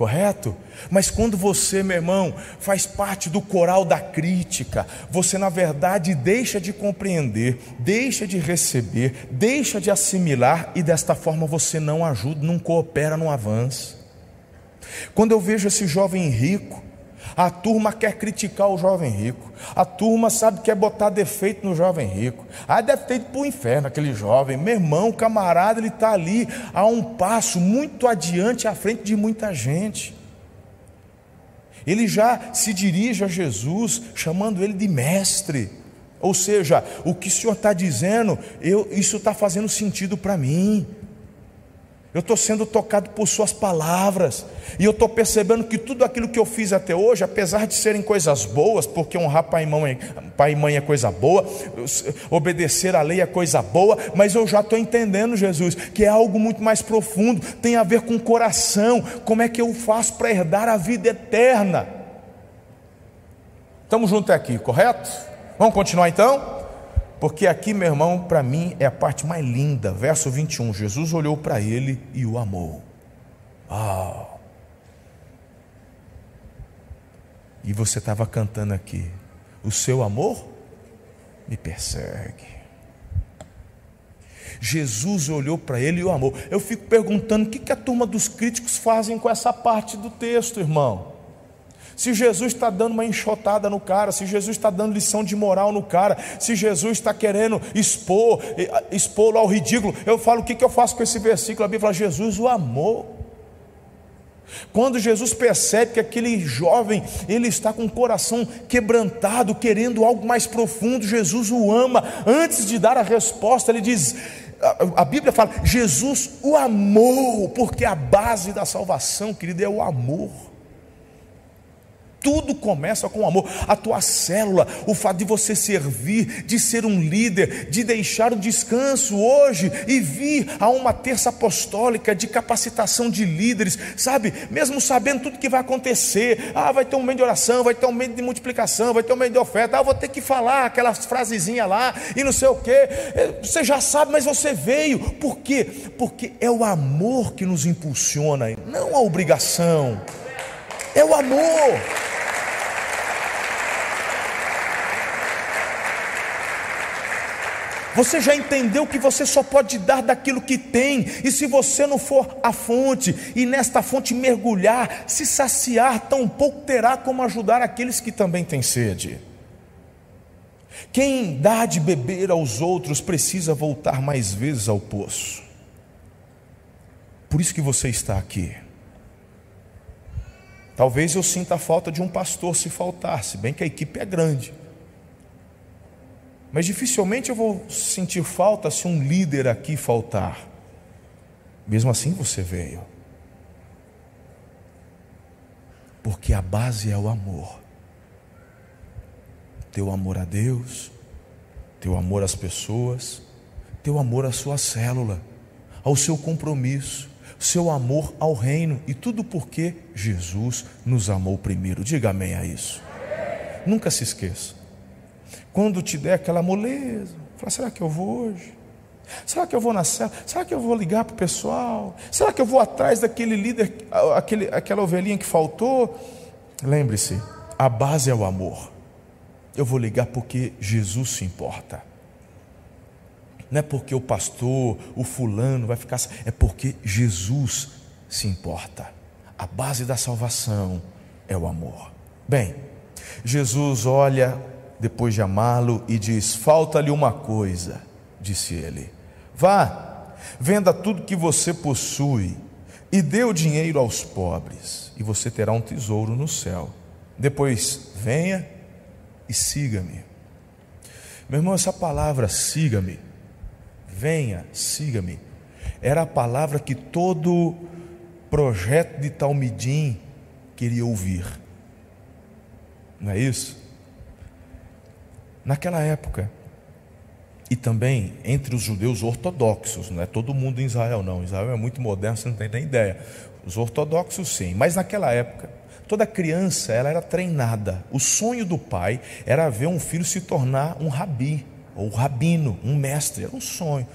correto? 0.00 0.56
Mas 0.90 1.10
quando 1.10 1.36
você, 1.36 1.82
meu 1.82 1.98
irmão, 1.98 2.34
faz 2.58 2.86
parte 2.86 3.28
do 3.28 3.38
coral 3.38 3.84
da 3.84 4.00
crítica, 4.00 4.86
você, 5.10 5.36
na 5.36 5.50
verdade, 5.50 6.14
deixa 6.14 6.58
de 6.58 6.72
compreender, 6.72 7.60
deixa 7.78 8.26
de 8.26 8.38
receber, 8.38 9.28
deixa 9.30 9.78
de 9.78 9.90
assimilar 9.90 10.72
e 10.74 10.82
desta 10.82 11.14
forma 11.14 11.46
você 11.46 11.78
não 11.78 12.02
ajuda, 12.02 12.46
não 12.46 12.58
coopera, 12.58 13.14
não 13.14 13.30
avança. 13.30 13.96
Quando 15.14 15.32
eu 15.32 15.40
vejo 15.40 15.68
esse 15.68 15.86
jovem 15.86 16.30
rico, 16.30 16.82
a 17.36 17.50
turma 17.50 17.92
quer 17.92 18.16
criticar 18.18 18.68
o 18.68 18.78
jovem 18.78 19.10
rico. 19.10 19.52
A 19.74 19.84
turma 19.84 20.30
sabe 20.30 20.58
que 20.58 20.64
quer 20.64 20.74
botar 20.74 21.10
defeito 21.10 21.66
no 21.66 21.74
jovem 21.74 22.08
rico. 22.08 22.46
Ah, 22.66 22.80
deve 22.80 23.04
ter 23.04 23.16
ido 23.16 23.26
para 23.26 23.40
o 23.40 23.46
inferno 23.46 23.88
aquele 23.88 24.12
jovem. 24.12 24.56
Meu 24.56 24.74
irmão, 24.74 25.12
camarada, 25.12 25.80
ele 25.80 25.88
está 25.88 26.12
ali 26.12 26.48
a 26.72 26.84
um 26.86 27.02
passo 27.02 27.60
muito 27.60 28.06
adiante 28.06 28.66
à 28.66 28.74
frente 28.74 29.02
de 29.04 29.16
muita 29.16 29.54
gente. 29.54 30.14
Ele 31.86 32.06
já 32.06 32.52
se 32.52 32.74
dirige 32.74 33.24
a 33.24 33.28
Jesus, 33.28 34.02
chamando 34.14 34.62
ele 34.62 34.74
de 34.74 34.88
mestre. 34.88 35.70
Ou 36.20 36.34
seja, 36.34 36.84
o 37.04 37.14
que 37.14 37.28
o 37.28 37.30
Senhor 37.30 37.54
está 37.54 37.72
dizendo, 37.72 38.38
eu, 38.60 38.86
isso 38.90 39.16
está 39.16 39.32
fazendo 39.32 39.68
sentido 39.68 40.16
para 40.16 40.36
mim. 40.36 40.86
Eu 42.12 42.20
estou 42.20 42.36
sendo 42.36 42.66
tocado 42.66 43.10
por 43.10 43.28
Suas 43.28 43.52
palavras, 43.52 44.44
e 44.80 44.84
eu 44.84 44.90
estou 44.90 45.08
percebendo 45.08 45.62
que 45.62 45.78
tudo 45.78 46.04
aquilo 46.04 46.28
que 46.28 46.38
eu 46.38 46.44
fiz 46.44 46.72
até 46.72 46.94
hoje, 46.94 47.22
apesar 47.22 47.68
de 47.68 47.74
serem 47.74 48.02
coisas 48.02 48.44
boas, 48.44 48.84
porque 48.84 49.16
honrar 49.16 49.44
pai 49.44 49.62
e 49.62 49.66
mãe, 49.66 49.96
pai 50.36 50.52
e 50.52 50.56
mãe 50.56 50.76
é 50.76 50.80
coisa 50.80 51.08
boa, 51.10 51.46
obedecer 52.28 52.96
à 52.96 53.02
lei 53.02 53.20
é 53.20 53.26
coisa 53.26 53.62
boa, 53.62 53.96
mas 54.14 54.34
eu 54.34 54.44
já 54.44 54.58
estou 54.58 54.76
entendendo, 54.76 55.36
Jesus, 55.36 55.76
que 55.76 56.04
é 56.04 56.08
algo 56.08 56.38
muito 56.38 56.60
mais 56.60 56.82
profundo, 56.82 57.46
tem 57.62 57.76
a 57.76 57.84
ver 57.84 58.00
com 58.00 58.16
o 58.16 58.20
coração, 58.20 59.00
como 59.24 59.42
é 59.42 59.48
que 59.48 59.60
eu 59.60 59.72
faço 59.72 60.14
para 60.14 60.32
herdar 60.32 60.68
a 60.68 60.76
vida 60.76 61.10
eterna. 61.10 61.86
Estamos 63.84 64.10
juntos 64.10 64.30
aqui, 64.30 64.58
correto? 64.58 65.10
Vamos 65.58 65.74
continuar 65.74 66.08
então? 66.08 66.59
Porque 67.20 67.46
aqui, 67.46 67.74
meu 67.74 67.88
irmão, 67.88 68.24
para 68.24 68.42
mim 68.42 68.74
é 68.80 68.86
a 68.86 68.90
parte 68.90 69.26
mais 69.26 69.44
linda. 69.44 69.92
Verso 69.92 70.30
21. 70.30 70.72
Jesus 70.72 71.12
olhou 71.12 71.36
para 71.36 71.60
ele 71.60 72.00
e 72.14 72.24
o 72.24 72.38
amou. 72.38 72.82
Ah. 73.68 74.26
E 77.62 77.74
você 77.74 77.98
estava 77.98 78.26
cantando 78.26 78.72
aqui. 78.72 79.10
O 79.62 79.70
seu 79.70 80.02
amor 80.02 80.42
me 81.46 81.58
persegue. 81.58 82.60
Jesus 84.58 85.28
olhou 85.28 85.58
para 85.58 85.78
ele 85.78 86.00
e 86.00 86.04
o 86.04 86.10
amou. 86.10 86.34
Eu 86.50 86.58
fico 86.58 86.86
perguntando 86.86 87.46
o 87.46 87.50
que, 87.50 87.58
que 87.58 87.72
a 87.72 87.76
turma 87.76 88.06
dos 88.06 88.28
críticos 88.28 88.78
fazem 88.78 89.18
com 89.18 89.28
essa 89.28 89.52
parte 89.52 89.96
do 89.96 90.10
texto, 90.10 90.58
irmão. 90.58 91.19
Se 92.00 92.14
Jesus 92.14 92.54
está 92.54 92.70
dando 92.70 92.94
uma 92.94 93.04
enxotada 93.04 93.68
no 93.68 93.78
cara, 93.78 94.10
se 94.10 94.24
Jesus 94.24 94.56
está 94.56 94.70
dando 94.70 94.94
lição 94.94 95.22
de 95.22 95.36
moral 95.36 95.70
no 95.70 95.82
cara, 95.82 96.16
se 96.38 96.56
Jesus 96.56 96.92
está 96.92 97.12
querendo 97.12 97.60
expor, 97.74 98.40
expô-lo 98.90 99.36
ao 99.36 99.46
ridículo, 99.46 99.94
eu 100.06 100.16
falo: 100.16 100.40
o 100.40 100.42
que, 100.42 100.54
que 100.54 100.64
eu 100.64 100.70
faço 100.70 100.96
com 100.96 101.02
esse 101.02 101.18
versículo? 101.18 101.62
A 101.62 101.68
Bíblia 101.68 101.80
fala: 101.80 101.92
Jesus 101.92 102.38
o 102.38 102.48
amou. 102.48 103.18
Quando 104.72 104.98
Jesus 104.98 105.34
percebe 105.34 105.92
que 105.92 106.00
aquele 106.00 106.40
jovem 106.40 107.04
ele 107.28 107.48
está 107.48 107.70
com 107.70 107.84
o 107.84 107.90
coração 107.90 108.48
quebrantado, 108.66 109.54
querendo 109.54 110.02
algo 110.02 110.26
mais 110.26 110.46
profundo, 110.46 111.06
Jesus 111.06 111.50
o 111.50 111.70
ama. 111.70 112.02
Antes 112.26 112.64
de 112.64 112.78
dar 112.78 112.96
a 112.96 113.02
resposta, 113.02 113.72
ele 113.72 113.82
diz: 113.82 114.16
a, 114.58 115.02
a 115.02 115.04
Bíblia 115.04 115.32
fala, 115.32 115.50
Jesus 115.64 116.30
o 116.42 116.56
amou, 116.56 117.50
porque 117.50 117.84
a 117.84 117.94
base 117.94 118.54
da 118.54 118.64
salvação, 118.64 119.34
querido, 119.34 119.62
é 119.62 119.68
o 119.68 119.82
amor. 119.82 120.49
Tudo 122.20 122.54
começa 122.54 123.08
com 123.08 123.26
amor. 123.26 123.48
A 123.66 123.74
tua 123.74 124.00
célula, 124.00 124.66
o 124.86 124.94
fato 124.94 125.16
de 125.18 125.24
você 125.24 125.54
servir, 125.54 126.44
de 126.44 126.58
ser 126.60 126.84
um 126.84 127.00
líder, 127.00 127.70
de 127.70 127.82
deixar 127.82 128.32
o 128.32 128.36
descanso 128.36 129.18
hoje 129.18 129.72
e 129.86 130.00
vir 130.00 130.48
a 130.58 130.68
uma 130.68 130.92
terça 130.92 131.30
apostólica 131.30 132.14
de 132.14 132.26
capacitação 132.26 133.08
de 133.08 133.24
líderes, 133.24 133.78
sabe? 133.96 134.32
Mesmo 134.50 134.80
sabendo 134.80 135.22
tudo 135.22 135.38
que 135.38 135.48
vai 135.48 135.60
acontecer. 135.60 136.52
Ah, 136.54 136.72
vai 136.72 136.84
ter 136.84 136.96
um 136.96 137.02
meio 137.02 137.16
de 137.16 137.22
oração, 137.22 137.64
vai 137.64 137.74
ter 137.74 137.86
um 137.86 137.92
meio 137.92 138.12
de 138.12 138.22
multiplicação, 138.22 138.92
vai 138.92 139.02
ter 139.02 139.12
um 139.12 139.16
meio 139.16 139.32
de 139.32 139.38
oferta. 139.38 139.78
Ah, 139.78 139.82
vou 139.82 139.94
ter 139.94 140.08
que 140.08 140.20
falar 140.20 140.66
aquelas 140.66 141.06
frasezinhas 141.06 141.68
lá 141.68 141.94
e 142.14 142.22
não 142.22 142.32
sei 142.32 142.48
o 142.48 142.56
que. 142.56 142.70
É, 142.70 143.38
você 143.42 143.64
já 143.64 143.80
sabe, 143.80 144.12
mas 144.12 144.24
você 144.24 144.52
veio. 144.52 144.98
Por 145.14 145.38
quê? 145.38 145.66
Porque 145.96 146.32
é 146.40 146.50
o 146.50 146.64
amor 146.64 147.32
que 147.32 147.46
nos 147.46 147.64
impulsiona, 147.64 148.46
não 148.66 148.94
a 148.94 149.00
obrigação. 149.00 150.00
É 150.94 151.04
o 151.04 151.14
amor. 151.14 151.80
Você 157.94 158.20
já 158.20 158.34
entendeu 158.36 158.86
que 158.86 158.98
você 158.98 159.26
só 159.26 159.42
pode 159.42 159.78
dar 159.78 160.02
daquilo 160.02 160.40
que 160.40 160.56
tem, 160.56 161.06
e 161.24 161.30
se 161.30 161.46
você 161.46 161.86
não 161.86 161.98
for 161.98 162.38
a 162.42 162.52
fonte, 162.52 163.32
e 163.34 163.44
nesta 163.44 163.82
fonte 163.82 164.14
mergulhar, 164.14 165.04
se 165.06 165.26
saciar, 165.26 166.08
tão 166.08 166.28
pouco 166.28 166.60
terá 166.60 166.96
como 166.96 167.22
ajudar 167.22 167.62
aqueles 167.62 168.00
que 168.00 168.12
também 168.12 168.44
têm 168.44 168.62
sede. 168.62 169.18
Quem 170.92 171.36
dá 171.36 171.66
de 171.66 171.80
beber 171.80 172.30
aos 172.30 172.60
outros 172.60 173.00
precisa 173.00 173.54
voltar 173.54 174.00
mais 174.00 174.32
vezes 174.32 174.68
ao 174.68 174.78
poço. 174.78 175.42
Por 177.28 177.40
isso 177.40 177.54
que 177.54 177.60
você 177.60 177.88
está 177.88 178.18
aqui. 178.18 178.54
Talvez 180.76 181.14
eu 181.14 181.22
sinta 181.22 181.56
a 181.56 181.58
falta 181.58 181.92
de 181.92 182.00
um 182.00 182.08
pastor 182.08 182.56
se 182.56 182.70
faltar, 182.70 183.22
se 183.22 183.36
bem 183.36 183.52
que 183.52 183.62
a 183.62 183.66
equipe 183.66 184.00
é 184.00 184.04
grande. 184.04 184.54
Mas 186.52 186.66
dificilmente 186.66 187.30
eu 187.30 187.36
vou 187.36 187.64
sentir 187.70 188.24
falta 188.24 188.70
se 188.70 188.86
um 188.86 189.02
líder 189.02 189.46
aqui 189.46 189.76
faltar. 189.76 190.46
Mesmo 191.66 191.90
assim 191.90 192.12
você 192.12 192.42
veio. 192.42 192.82
Porque 196.02 196.32
a 196.32 196.42
base 196.42 196.90
é 196.90 196.98
o 196.98 197.08
amor. 197.08 197.60
Teu 199.70 199.92
amor 199.92 200.18
a 200.18 200.24
Deus, 200.24 200.90
teu 201.80 201.96
amor 201.96 202.24
às 202.24 202.34
pessoas, 202.34 203.22
teu 203.84 203.98
amor 203.98 204.26
à 204.26 204.32
sua 204.32 204.58
célula, 204.58 205.20
ao 205.84 205.94
seu 205.94 206.18
compromisso, 206.18 207.08
seu 207.38 207.70
amor 207.70 208.12
ao 208.18 208.34
reino, 208.34 208.82
e 208.86 208.92
tudo 208.92 209.22
porque 209.22 209.76
Jesus 209.94 210.66
nos 210.84 211.08
amou 211.08 211.38
primeiro. 211.38 211.84
Diga 211.84 212.10
amém 212.10 212.34
a 212.34 212.44
isso. 212.44 212.82
Nunca 213.64 213.90
se 213.90 214.02
esqueça. 214.02 214.59
Quando 215.52 215.82
te 215.82 215.98
der 215.98 216.14
aquela 216.14 216.42
moleza, 216.42 217.14
fala, 217.36 217.50
será 217.50 217.70
que 217.70 217.80
eu 217.80 217.88
vou 217.88 218.26
hoje? 218.26 218.54
Será 219.26 219.46
que 219.46 219.54
eu 219.54 219.60
vou 219.60 219.72
na 219.72 219.84
cela? 219.84 220.12
Será 220.26 220.44
que 220.44 220.54
eu 220.54 220.60
vou 220.60 220.74
ligar 220.74 221.04
para 221.04 221.14
o 221.14 221.16
pessoal? 221.16 221.96
Será 222.10 222.32
que 222.32 222.40
eu 222.40 222.46
vou 222.46 222.60
atrás 222.60 223.00
daquele 223.00 223.36
líder, 223.36 223.86
aquele, 224.14 224.48
aquela 224.48 224.82
ovelhinha 224.82 225.18
que 225.18 225.26
faltou? 225.26 225.98
Lembre-se, 226.62 227.20
a 227.58 227.68
base 227.68 228.10
é 228.10 228.14
o 228.14 228.24
amor. 228.24 228.70
Eu 229.56 229.64
vou 229.64 229.78
ligar 229.78 230.06
porque 230.06 230.52
Jesus 230.60 231.10
se 231.10 231.24
importa. 231.24 231.82
Não 233.50 233.58
é 233.58 233.62
porque 233.62 233.94
o 233.94 234.00
pastor, 234.00 234.78
o 234.94 235.02
fulano 235.02 235.66
vai 235.66 235.76
ficar. 235.76 235.98
É 236.24 236.30
porque 236.30 236.76
Jesus 236.84 237.68
se 238.08 238.28
importa. 238.28 238.92
A 239.36 239.46
base 239.46 239.84
da 239.84 239.96
salvação 239.96 240.80
é 241.26 241.36
o 241.36 241.46
amor. 241.46 241.90
Bem, 242.28 242.54
Jesus 243.24 243.86
olha 243.86 244.40
depois 244.80 245.14
de 245.14 245.22
amá-lo 245.22 245.84
e 245.86 245.98
diz: 245.98 246.34
Falta-lhe 246.34 246.90
uma 246.90 247.12
coisa. 247.12 247.82
disse 248.20 248.54
ele. 248.54 248.90
Vá, 249.34 250.14
venda 250.38 250.72
tudo 250.72 251.02
que 251.02 251.16
você 251.16 251.54
possui 251.54 252.36
e 252.92 253.00
dê 253.00 253.22
o 253.24 253.32
dinheiro 253.32 253.78
aos 253.78 254.02
pobres, 254.02 254.92
e 254.96 255.02
você 255.02 255.30
terá 255.30 255.52
um 255.52 255.60
tesouro 255.60 256.16
no 256.16 256.26
céu. 256.26 256.70
Depois, 257.16 257.92
venha 257.96 258.46
e 259.28 259.34
siga-me. 259.34 260.04
Meu 261.28 261.38
irmão, 261.38 261.54
essa 261.54 261.72
palavra 261.72 262.26
siga-me, 262.28 262.98
venha, 263.88 264.44
siga-me, 264.52 265.20
era 265.80 266.02
a 266.02 266.06
palavra 266.06 266.58
que 266.58 266.74
todo 266.74 267.54
projeto 268.28 269.00
de 269.00 269.10
Talmidim 269.10 270.00
queria 270.56 270.84
ouvir. 270.84 271.24
Não 272.98 273.12
é 273.12 273.18
isso? 273.18 273.59
Naquela 275.44 275.80
época, 275.80 276.30
e 277.50 277.56
também 277.56 278.12
entre 278.24 278.54
os 278.54 278.62
judeus 278.62 279.02
ortodoxos, 279.02 279.90
não 279.90 280.00
é 280.00 280.06
todo 280.06 280.32
mundo 280.32 280.60
em 280.60 280.64
Israel, 280.64 281.02
não. 281.02 281.24
Israel 281.24 281.50
é 281.50 281.56
muito 281.56 281.80
moderno, 281.80 282.16
você 282.16 282.28
não 282.28 282.36
tem 282.36 282.48
nem 282.48 282.62
ideia. 282.62 282.98
Os 283.44 283.56
ortodoxos, 283.56 284.28
sim, 284.28 284.54
mas 284.54 284.76
naquela 284.76 285.12
época, 285.12 285.50
toda 285.88 286.06
criança 286.06 286.72
ela 286.72 286.88
era 286.88 287.02
treinada. 287.02 287.82
O 287.90 287.98
sonho 287.98 288.44
do 288.44 288.56
pai 288.56 289.00
era 289.26 289.48
ver 289.48 289.66
um 289.66 289.80
filho 289.80 290.04
se 290.04 290.20
tornar 290.20 290.76
um 290.80 290.88
rabi, 290.88 291.44
ou 291.74 291.88
rabino, 291.88 292.58
um 292.62 292.76
mestre, 292.76 293.24
era 293.24 293.34
um 293.34 293.40
sonho. 293.40 293.86